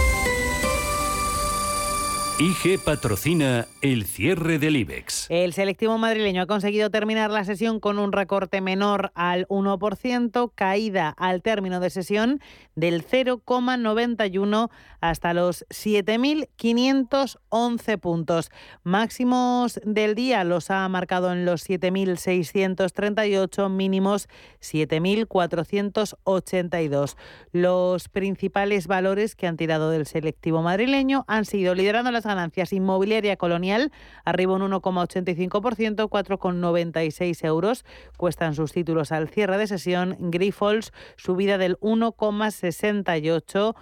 [2.41, 5.27] IG patrocina el cierre del IBEX.
[5.29, 11.09] El selectivo madrileño ha conseguido terminar la sesión con un recorte menor al 1%, caída
[11.09, 12.41] al término de sesión
[12.73, 14.71] del 0,91
[15.01, 18.49] hasta los 7.511 puntos.
[18.81, 24.27] Máximos del día los ha marcado en los 7.638, mínimos
[24.61, 27.17] 7.482.
[27.51, 32.73] Los principales valores que han tirado del selectivo madrileño han sido liderando las ganancias.
[32.73, 33.91] Inmobiliaria Colonial
[34.25, 37.85] arriba un 1,85%, 4,96 euros
[38.17, 40.17] cuestan sus títulos al cierre de sesión.
[40.19, 43.75] Grifols subida del 1,68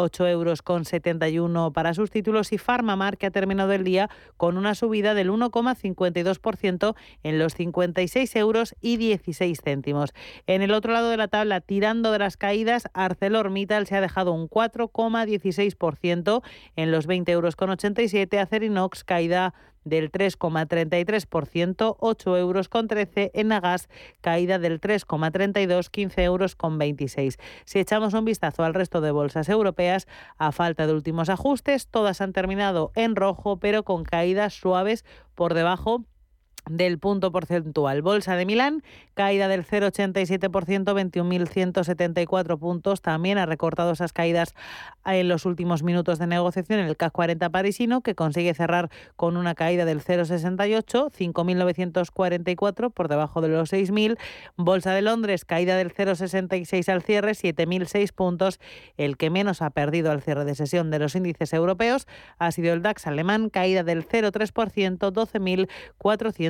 [0.00, 4.56] 8 euros con 71 para sus títulos y Farmamar que ha terminado el día con
[4.56, 10.12] una subida del 1,52% en los 56 euros y 16 céntimos.
[10.46, 14.32] En el otro lado de la tabla, tirando de las caídas, ArcelorMittal se ha dejado
[14.32, 16.42] un 4,16%
[16.76, 19.54] en los 20 euros con 87, Acerinox caída
[19.84, 23.88] del 3,33%, 8 euros con 13, en Nagas
[24.20, 27.38] caída del 3,32, 15 euros con 26.
[27.64, 30.06] Si echamos un vistazo al resto de bolsas europeas,
[30.38, 35.04] a falta de últimos ajustes, todas han terminado en rojo, pero con caídas suaves
[35.34, 36.04] por debajo
[36.68, 38.02] del punto porcentual.
[38.02, 38.82] Bolsa de Milán,
[39.14, 43.02] caída del 0,87%, 21.174 puntos.
[43.02, 44.54] También ha recortado esas caídas
[45.04, 49.36] en los últimos minutos de negociación en el CAC 40 parisino, que consigue cerrar con
[49.36, 54.18] una caída del 0,68, 5.944 por debajo de los 6.000.
[54.56, 58.60] Bolsa de Londres, caída del 0,66 al cierre, 7.006 puntos.
[58.96, 62.06] El que menos ha perdido al cierre de sesión de los índices europeos
[62.38, 66.49] ha sido el DAX alemán, caída del 0,3%, 12.400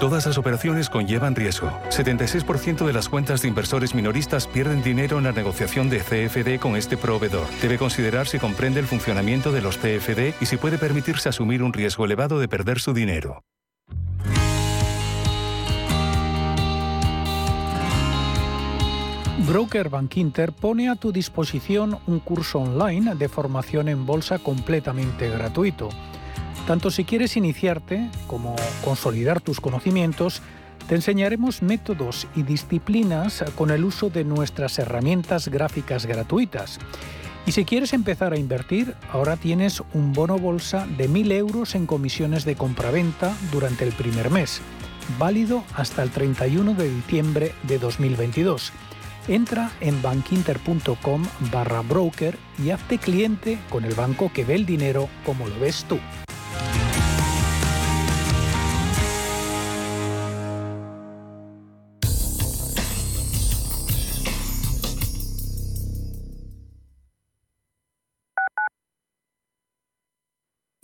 [0.00, 1.70] Todas las operaciones conllevan riesgo.
[1.90, 6.74] 76% de las cuentas de inversores minoristas pierden dinero en la negociación de CFD con
[6.74, 7.46] este proveedor.
[7.60, 11.74] Debe considerar si comprende el funcionamiento de los CFD y si puede permitirse asumir un
[11.74, 13.42] riesgo elevado de perder su dinero.
[19.46, 25.28] Broker Bank Inter pone a tu disposición un curso online de formación en bolsa completamente
[25.28, 25.90] gratuito.
[26.66, 28.54] Tanto si quieres iniciarte como
[28.84, 30.42] consolidar tus conocimientos,
[30.88, 36.78] te enseñaremos métodos y disciplinas con el uso de nuestras herramientas gráficas gratuitas.
[37.46, 41.86] Y si quieres empezar a invertir, ahora tienes un bono bolsa de 1.000 euros en
[41.86, 44.60] comisiones de compraventa durante el primer mes,
[45.18, 48.72] válido hasta el 31 de diciembre de 2022.
[49.28, 55.08] Entra en bankinter.com barra broker y hazte cliente con el banco que ve el dinero
[55.24, 55.98] como lo ves tú.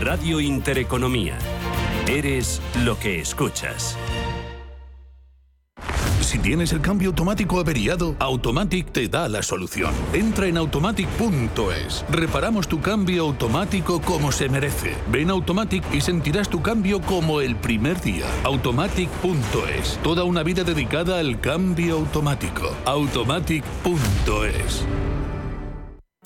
[0.00, 1.36] Radio Intereconomía.
[2.06, 3.96] Eres lo que escuchas.
[6.20, 9.92] Si tienes el cambio automático averiado, Automatic te da la solución.
[10.12, 12.04] Entra en automatic.es.
[12.10, 14.94] Reparamos tu cambio automático como se merece.
[15.10, 18.26] Ven Automatic y sentirás tu cambio como el primer día.
[18.44, 19.98] Automatic.es.
[20.04, 22.70] Toda una vida dedicada al cambio automático.
[22.84, 24.84] Automatic.es.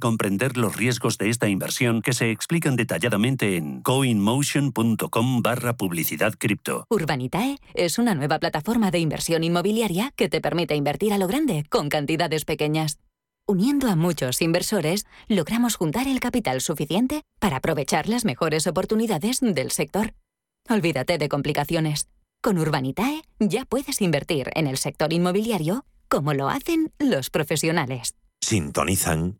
[0.00, 6.86] comprender los riesgos de esta inversión que se explican detalladamente en coinmotion.com barra publicidad cripto.
[6.90, 11.64] Urbanitae es una nueva plataforma de inversión inmobiliaria que te permite invertir a lo grande
[11.68, 12.98] con cantidades pequeñas.
[13.46, 19.70] Uniendo a muchos inversores, logramos juntar el capital suficiente para aprovechar las mejores oportunidades del
[19.70, 20.14] sector.
[20.68, 22.08] Olvídate de complicaciones.
[22.42, 28.14] Con Urbanitae ya puedes invertir en el sector inmobiliario como lo hacen los profesionales.
[28.40, 29.39] Sintonizan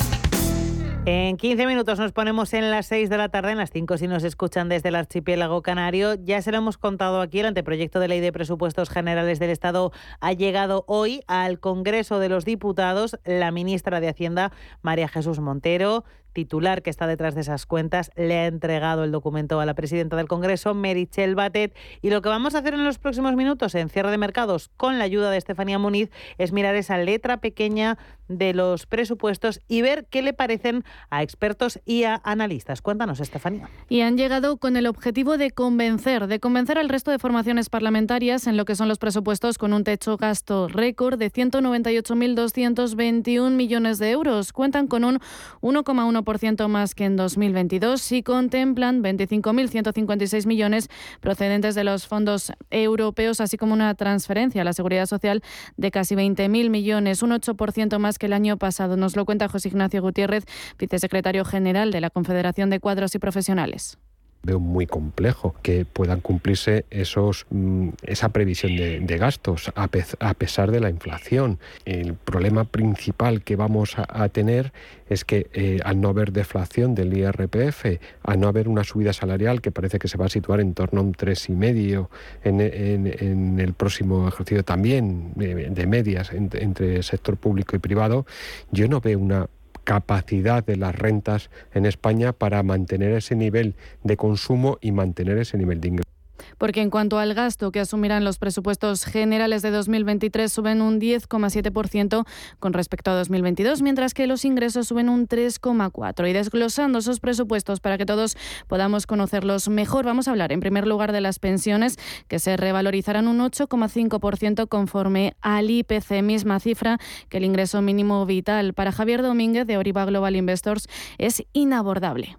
[1.03, 4.07] En 15 minutos nos ponemos en las 6 de la tarde, en las 5 si
[4.07, 6.13] nos escuchan desde el archipiélago canario.
[6.13, 9.91] Ya se lo hemos contado aquí, el anteproyecto de ley de presupuestos generales del Estado
[10.19, 13.17] ha llegado hoy al Congreso de los Diputados.
[13.25, 14.51] La ministra de Hacienda,
[14.83, 16.03] María Jesús Montero,
[16.33, 20.15] titular que está detrás de esas cuentas, le ha entregado el documento a la presidenta
[20.15, 21.75] del Congreso, Merichel Batet.
[22.01, 24.97] Y lo que vamos a hacer en los próximos minutos en cierre de mercados con
[24.97, 30.05] la ayuda de Estefanía Muniz es mirar esa letra pequeña de los presupuestos y ver
[30.09, 32.81] qué le parecen a expertos y a analistas.
[32.81, 33.69] Cuéntanos, Estefanía.
[33.89, 38.47] Y han llegado con el objetivo de convencer, de convencer al resto de formaciones parlamentarias
[38.47, 44.11] en lo que son los presupuestos con un techo gasto récord de 198.221 millones de
[44.11, 44.53] euros.
[44.53, 45.19] Cuentan con un
[45.61, 46.20] 1,1%
[46.67, 53.73] más que en 2022 y contemplan 25.156 millones procedentes de los fondos europeos, así como
[53.73, 55.41] una transferencia a la seguridad social
[55.77, 58.97] de casi 20.000 millones, un 8% más que el año pasado.
[58.97, 60.45] Nos lo cuenta José Ignacio Gutiérrez,
[60.77, 63.97] vicesecretario general de la Confederación de Cuadros y Profesionales
[64.43, 69.87] veo muy complejo que puedan cumplirse esos mm, esa previsión de, gastos a,
[70.33, 71.59] pesar de la inflación.
[71.85, 74.71] El problema principal que vamos a, tener
[75.09, 77.85] es que eh, al no haber deflación del IRPF,
[78.23, 81.01] al no haber una subida salarial que parece que se va a situar en torno
[81.01, 82.07] a un 3,5
[82.43, 88.25] en, en, en el próximo ejercicio también de, medias entre sector público y privado,
[88.71, 89.47] yo no veo una
[89.83, 95.57] capacidad de las rentas en España para mantener ese nivel de consumo y mantener ese
[95.57, 96.10] nivel de ingreso
[96.57, 102.25] porque en cuanto al gasto que asumirán los presupuestos generales de 2023 suben un 10,7%
[102.59, 106.29] con respecto a 2022, mientras que los ingresos suben un 3,4%.
[106.29, 108.37] Y desglosando esos presupuestos para que todos
[108.67, 113.27] podamos conocerlos mejor, vamos a hablar en primer lugar de las pensiones, que se revalorizarán
[113.27, 116.97] un 8,5% conforme al IPC, misma cifra
[117.29, 118.73] que el ingreso mínimo vital.
[118.73, 120.87] Para Javier Domínguez de Oriba Global Investors
[121.17, 122.37] es inabordable.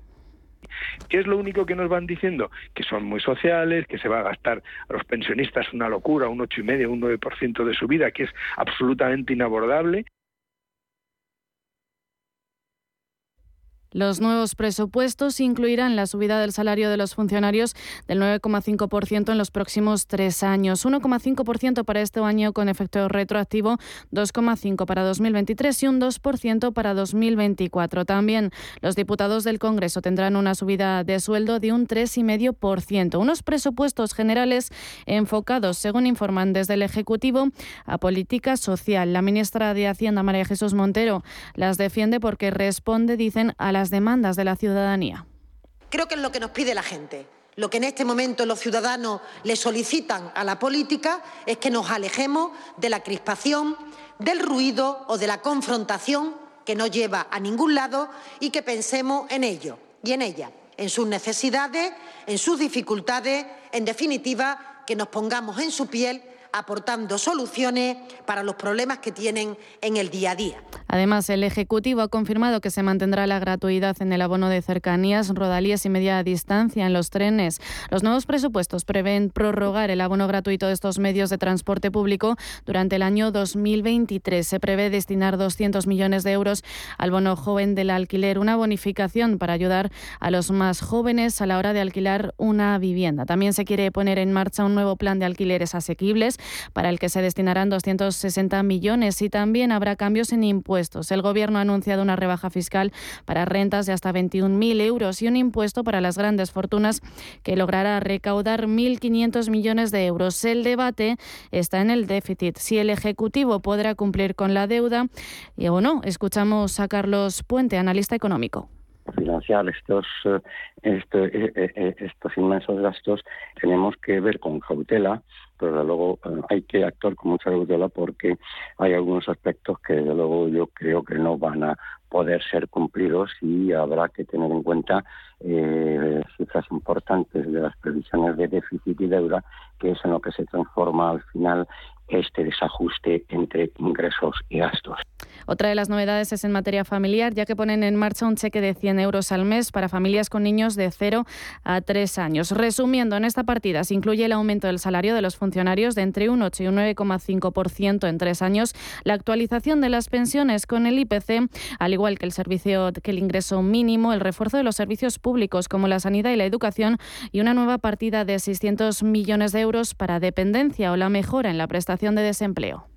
[1.08, 2.50] ¿Qué es lo único que nos van diciendo?
[2.74, 6.38] Que son muy sociales, que se va a gastar a los pensionistas una locura, un
[6.38, 10.04] 8,5, un 9% de su vida, que es absolutamente inabordable.
[13.92, 17.74] Los nuevos presupuestos incluirán la subida del salario de los funcionarios
[18.08, 23.76] del 9,5% en los próximos tres años, 1,5% para este año con efecto retroactivo,
[24.10, 28.06] 2,5% para 2023 y un 2% para 2024.
[28.06, 33.20] También los diputados del Congreso tendrán una subida de sueldo de un 3,5%.
[33.20, 34.70] Unos presupuestos generales
[35.04, 37.48] enfocados, según informan desde el Ejecutivo,
[37.84, 39.12] a política social.
[39.12, 41.22] La ministra de Hacienda, María Jesús Montero,
[41.54, 45.26] las defiende porque responde, dicen, a la demandas de la ciudadanía.
[45.90, 47.26] Creo que es lo que nos pide la gente.
[47.56, 51.90] Lo que en este momento los ciudadanos le solicitan a la política es que nos
[51.90, 53.76] alejemos de la crispación,
[54.18, 58.08] del ruido o de la confrontación que no lleva a ningún lado
[58.40, 61.92] y que pensemos en ello y en ella, en sus necesidades,
[62.26, 66.22] en sus dificultades, en definitiva, que nos pongamos en su piel
[66.52, 67.96] aportando soluciones
[68.26, 70.62] para los problemas que tienen en el día a día.
[70.88, 75.30] Además, el Ejecutivo ha confirmado que se mantendrá la gratuidad en el abono de cercanías,
[75.30, 77.60] rodalías y media distancia en los trenes.
[77.90, 82.36] Los nuevos presupuestos prevén prorrogar el abono gratuito de estos medios de transporte público
[82.66, 84.46] durante el año 2023.
[84.46, 86.62] Se prevé destinar 200 millones de euros
[86.98, 89.90] al bono joven del alquiler, una bonificación para ayudar
[90.20, 93.24] a los más jóvenes a la hora de alquilar una vivienda.
[93.24, 96.38] También se quiere poner en marcha un nuevo plan de alquileres asequibles
[96.72, 101.10] para el que se destinarán 260 millones y también habrá cambios en impuestos.
[101.10, 102.92] El Gobierno ha anunciado una rebaja fiscal
[103.24, 107.00] para rentas de hasta 21.000 euros y un impuesto para las grandes fortunas
[107.42, 110.44] que logrará recaudar 1.500 millones de euros.
[110.44, 111.16] El debate
[111.50, 115.06] está en el déficit, si el Ejecutivo podrá cumplir con la deuda
[115.56, 116.00] y o no.
[116.04, 118.68] Escuchamos a Carlos Puente, analista económico
[119.16, 123.20] financiar estos, eh, eh, eh, estos inmensos gastos
[123.60, 125.22] tenemos que ver con cautela,
[125.58, 128.36] pero desde luego hay que actuar con mucha cautela porque
[128.78, 131.76] hay algunos aspectos que desde luego yo creo que no van a
[132.08, 135.04] poder ser cumplidos y habrá que tener en cuenta
[136.36, 139.42] cifras importantes de las previsiones de déficit y deuda,
[139.78, 141.66] que es en lo que se transforma al final
[142.08, 144.98] este desajuste entre ingresos y gastos.
[145.46, 148.60] Otra de las novedades es en materia familiar, ya que ponen en marcha un cheque
[148.60, 151.26] de 100 euros al mes para familias con niños de 0
[151.64, 152.50] a 3 años.
[152.50, 156.28] Resumiendo, en esta partida se incluye el aumento del salario de los funcionarios de entre
[156.28, 158.74] un 8 y un 9,5% en tres años,
[159.04, 163.18] la actualización de las pensiones con el IPC, al igual que el servicio, que el
[163.18, 166.98] ingreso mínimo, el refuerzo de los servicios públicos como la sanidad y la educación
[167.30, 171.58] y una nueva partida de 600 millones de euros para dependencia o la mejora en
[171.58, 172.91] la prestación de desempleo.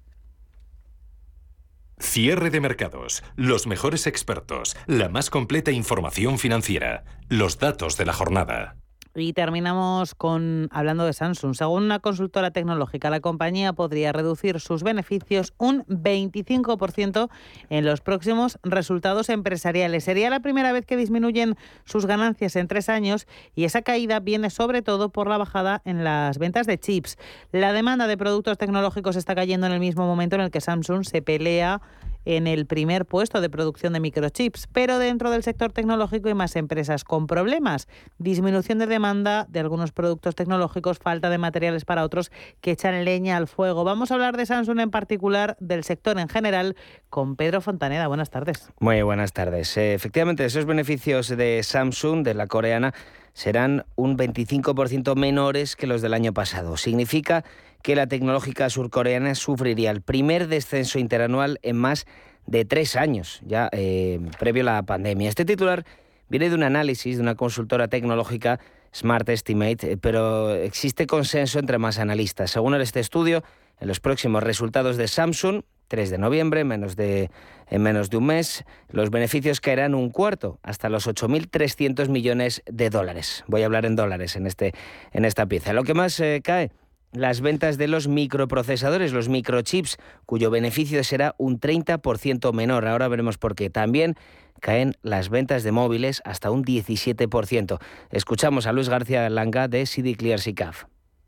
[1.99, 8.13] Cierre de mercados, los mejores expertos, la más completa información financiera, los datos de la
[8.13, 8.75] jornada.
[9.17, 11.55] Y terminamos con hablando de Samsung.
[11.55, 17.29] Según una consultora tecnológica, la compañía podría reducir sus beneficios un 25%
[17.69, 20.03] en los próximos resultados empresariales.
[20.03, 21.55] Sería la primera vez que disminuyen
[21.85, 26.03] sus ganancias en tres años y esa caída viene sobre todo por la bajada en
[26.03, 27.17] las ventas de chips.
[27.53, 31.05] La demanda de productos tecnológicos está cayendo en el mismo momento en el que Samsung
[31.05, 31.81] se pelea
[32.25, 36.55] en el primer puesto de producción de microchips, pero dentro del sector tecnológico hay más
[36.55, 42.31] empresas con problemas, disminución de demanda de algunos productos tecnológicos, falta de materiales para otros
[42.61, 43.83] que echan leña al fuego.
[43.83, 46.75] Vamos a hablar de Samsung en particular, del sector en general,
[47.09, 48.07] con Pedro Fontaneda.
[48.07, 48.69] Buenas tardes.
[48.79, 49.77] Muy buenas tardes.
[49.77, 52.93] Eh, efectivamente, esos beneficios de Samsung, de la coreana,
[53.33, 56.77] serán un 25% menores que los del año pasado.
[56.77, 57.43] Significa
[57.85, 62.07] que la tecnológica surcoreana sufriría el primer descenso interanual en más
[62.47, 65.29] de tres años, ya eh, previo a la pandemia.
[65.29, 65.85] Este titular
[66.27, 68.59] viene de un análisis de una consultora tecnológica
[68.91, 72.49] Smart Estimate, eh, pero existe consenso entre más analistas.
[72.49, 73.43] Según este estudio,
[73.79, 77.29] en los próximos resultados de Samsung, 3 de noviembre, menos de,
[77.69, 82.89] en menos de un mes, los beneficios caerán un cuarto, hasta los 8.300 millones de
[82.89, 83.43] dólares.
[83.45, 84.73] Voy a hablar en dólares en, este,
[85.11, 85.71] en esta pieza.
[85.73, 86.71] Lo que más eh, cae
[87.15, 92.87] las ventas de los microprocesadores, los microchips, cuyo beneficio será un 30% menor.
[92.87, 93.69] Ahora veremos por qué.
[93.69, 94.15] También
[94.59, 97.79] caen las ventas de móviles hasta un 17%.
[98.11, 100.85] Escuchamos a Luis García Langa de CD Clear SICAF.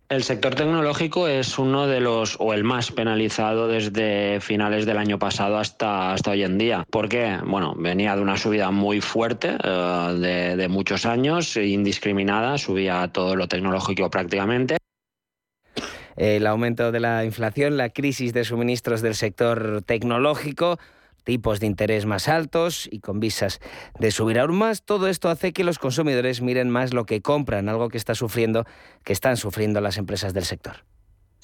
[0.10, 5.20] El sector tecnológico es uno de los, o el más penalizado desde finales del año
[5.20, 6.86] pasado hasta, hasta hoy en día.
[6.90, 7.38] ¿Por qué?
[7.46, 13.36] Bueno, venía de una subida muy fuerte eh, de, de muchos años, indiscriminada, subía todo
[13.36, 14.78] lo tecnológico prácticamente
[16.18, 20.80] el aumento de la inflación, la crisis de suministros del sector tecnológico,
[21.24, 23.60] tipos de interés más altos y con visas
[24.00, 27.70] de subir aún más, todo esto hace que los consumidores miren más lo que compran,
[27.70, 28.66] algo que está sufriendo,
[29.04, 30.78] que están sufriendo las empresas del sector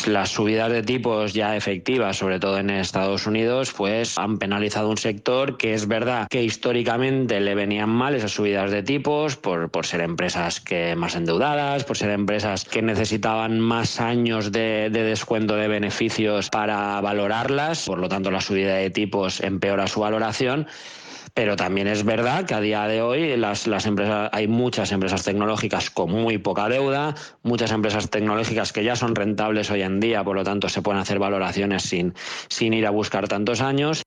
[0.08, 4.98] las subidas de tipos ya efectivas, sobre todo en Estados Unidos, pues han penalizado un
[4.98, 9.86] sector que es verdad que históricamente le venían mal esas subidas de tipos por, por
[9.86, 15.56] ser empresas que más endeudadas, por ser empresas que necesitaban más años de, de descuento
[15.56, 20.68] de beneficios para valorarlas, por lo tanto la subida de tipos empeora su valoración
[21.34, 25.24] pero también es verdad que a día de hoy las, las empresas, hay muchas empresas
[25.24, 30.24] tecnológicas con muy poca deuda, muchas empresas tecnológicas que ya son rentables hoy en día,
[30.24, 32.14] por lo tanto se pueden hacer valoraciones sin,
[32.50, 34.04] sin ir a buscar tantos años.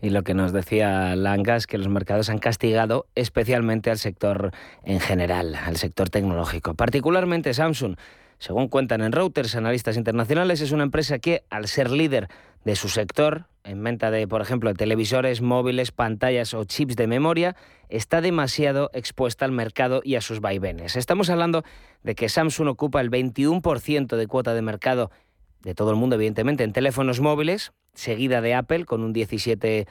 [0.00, 4.50] Y lo que nos decía Langa es que los mercados han castigado especialmente al sector
[4.82, 7.94] en general, al sector tecnológico, particularmente Samsung.
[8.38, 12.26] Según cuentan en Reuters, analistas internacionales, es una empresa que, al ser líder
[12.64, 17.56] de su sector, en venta de, por ejemplo, televisores, móviles, pantallas o chips de memoria,
[17.88, 20.96] está demasiado expuesta al mercado y a sus vaivenes.
[20.96, 21.62] Estamos hablando
[22.02, 25.10] de que Samsung ocupa el 21% de cuota de mercado
[25.60, 29.86] de todo el mundo, evidentemente, en teléfonos móviles, seguida de Apple con un 17%,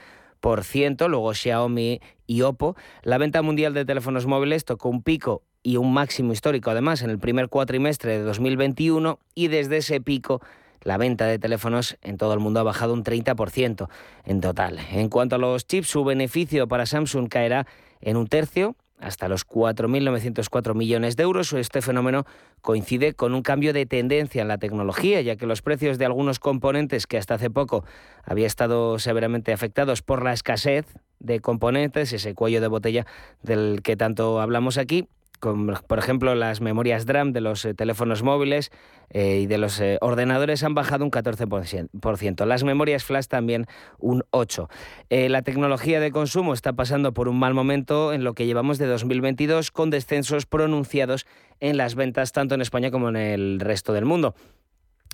[1.08, 2.76] luego Xiaomi y Oppo.
[3.04, 7.10] La venta mundial de teléfonos móviles tocó un pico y un máximo histórico, además, en
[7.10, 10.42] el primer cuatrimestre de 2021 y desde ese pico
[10.82, 13.88] la venta de teléfonos en todo el mundo ha bajado un 30%
[14.26, 14.80] en total.
[14.92, 17.68] En cuanto a los chips, su beneficio para Samsung caerá
[18.02, 21.52] en un tercio hasta los 4.904 millones de euros.
[21.54, 22.26] Este fenómeno
[22.62, 26.40] coincide con un cambio de tendencia en la tecnología, ya que los precios de algunos
[26.40, 27.84] componentes que hasta hace poco
[28.24, 30.86] había estado severamente afectados por la escasez
[31.20, 33.06] de componentes, ese cuello de botella
[33.42, 35.08] del que tanto hablamos aquí,
[35.42, 38.72] por ejemplo, las memorias DRAM de los eh, teléfonos móviles
[39.10, 42.46] eh, y de los eh, ordenadores han bajado un 14%.
[42.46, 43.66] Las memorias flash también
[43.98, 44.70] un 8%.
[45.10, 48.86] la tecnología de consumo está pasando por un mal momento en lo que llevamos de
[48.86, 51.26] 2022 con descensos pronunciados
[51.60, 54.36] en las ventas tanto en España como en el resto del mundo.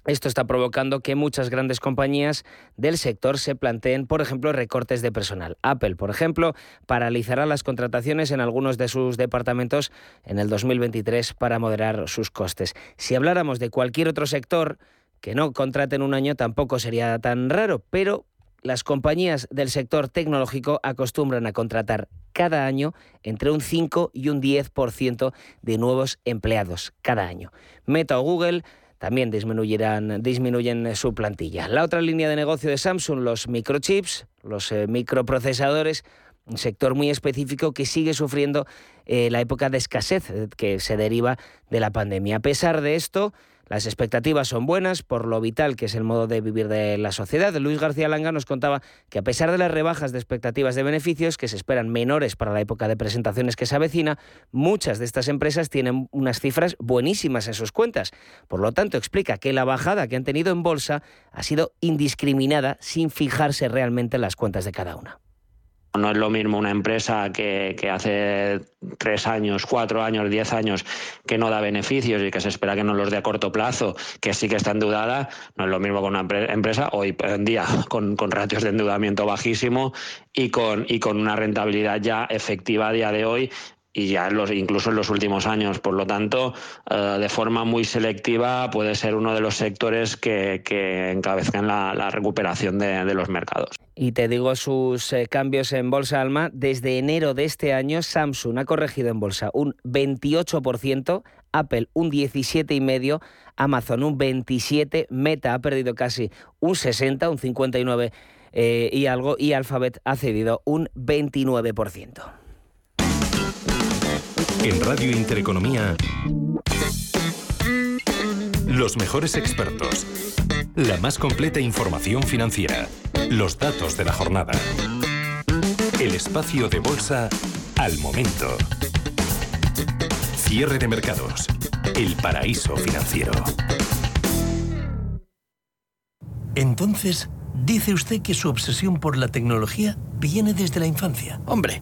[0.07, 2.45] Esto está provocando que muchas grandes compañías
[2.77, 5.57] del sector se planteen, por ejemplo, recortes de personal.
[5.61, 6.53] Apple, por ejemplo,
[6.85, 9.91] paralizará las contrataciones en algunos de sus departamentos
[10.23, 12.73] en el 2023 para moderar sus costes.
[12.95, 14.77] Si habláramos de cualquier otro sector
[15.19, 18.25] que no contraten un año tampoco sería tan raro, pero
[18.61, 22.93] las compañías del sector tecnológico acostumbran a contratar cada año
[23.23, 27.51] entre un 5 y un 10% de nuevos empleados cada año.
[27.85, 28.63] Meta o Google
[28.97, 31.67] también disminuirán, disminuyen su plantilla.
[31.67, 36.03] La otra línea de negocio de Samsung, los microchips, los eh, microprocesadores,
[36.45, 38.65] un sector muy específico que sigue sufriendo
[39.05, 41.37] eh, la época de escasez eh, que se deriva
[41.69, 42.37] de la pandemia.
[42.37, 43.33] A pesar de esto,
[43.69, 47.11] las expectativas son buenas por lo vital que es el modo de vivir de la
[47.11, 47.53] sociedad.
[47.55, 51.37] Luis García Langa nos contaba que a pesar de las rebajas de expectativas de beneficios
[51.37, 54.17] que se esperan menores para la época de presentaciones que se avecina,
[54.51, 58.11] muchas de estas empresas tienen unas cifras buenísimas en sus cuentas.
[58.47, 62.77] Por lo tanto, explica que la bajada que han tenido en bolsa ha sido indiscriminada
[62.79, 65.19] sin fijarse realmente en las cuentas de cada una.
[65.97, 68.61] No es lo mismo una empresa que, hace
[68.97, 70.85] tres años, cuatro años, diez años
[71.25, 73.95] que no da beneficios y que se espera que no los dé a corto plazo,
[74.21, 75.29] que sí que está endeudada.
[75.55, 79.25] No es lo mismo con una empresa hoy en día con, con ratios de endeudamiento
[79.25, 79.93] bajísimo
[80.33, 83.51] y con, y con una rentabilidad ya efectiva a día de hoy
[83.97, 85.79] y ya los, incluso en los últimos años.
[85.79, 86.53] Por lo tanto,
[86.89, 90.61] eh, de forma muy selectiva puede ser uno de los sectores que,
[91.11, 93.69] encabezcan la, recuperación de, los mercados.
[93.95, 96.51] Y te digo sus eh, cambios en bolsa alma.
[96.53, 103.19] Desde enero de este año, Samsung ha corregido en bolsa un 28%, Apple un 17,5%,
[103.55, 106.29] Amazon un 27%, Meta ha perdido casi
[106.59, 108.11] un 60%, un 59%
[108.53, 112.46] eh, y algo, y Alphabet ha cedido un 29%.
[114.63, 115.95] En Radio Intereconomía,
[118.65, 120.05] los mejores expertos,
[120.75, 122.87] la más completa información financiera,
[123.29, 124.53] los datos de la jornada,
[125.99, 127.29] el espacio de bolsa
[127.77, 128.57] al momento.
[130.35, 131.47] Cierre de mercados,
[131.95, 133.31] el paraíso financiero.
[136.55, 137.29] Entonces,
[137.65, 141.39] dice usted que su obsesión por la tecnología viene desde la infancia.
[141.45, 141.81] Hombre,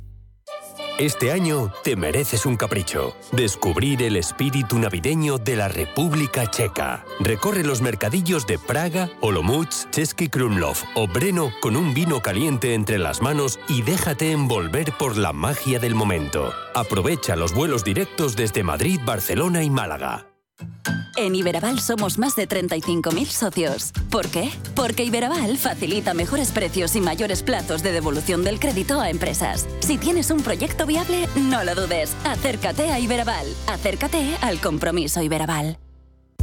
[1.01, 3.15] Este año te mereces un capricho.
[3.31, 7.03] Descubrir el espíritu navideño de la República Checa.
[7.19, 12.99] Recorre los mercadillos de Praga, Olomouc, Český Krumlov o Breno con un vino caliente entre
[12.99, 16.53] las manos y déjate envolver por la magia del momento.
[16.75, 20.30] Aprovecha los vuelos directos desde Madrid, Barcelona y Málaga.
[21.17, 23.91] En Iberaval somos más de 35.000 socios.
[24.09, 24.49] ¿Por qué?
[24.75, 29.67] Porque Iberaval facilita mejores precios y mayores plazos de devolución del crédito a empresas.
[29.81, 32.15] Si tienes un proyecto viable, no lo dudes.
[32.23, 33.45] Acércate a Iberaval.
[33.67, 35.77] Acércate al compromiso Iberaval.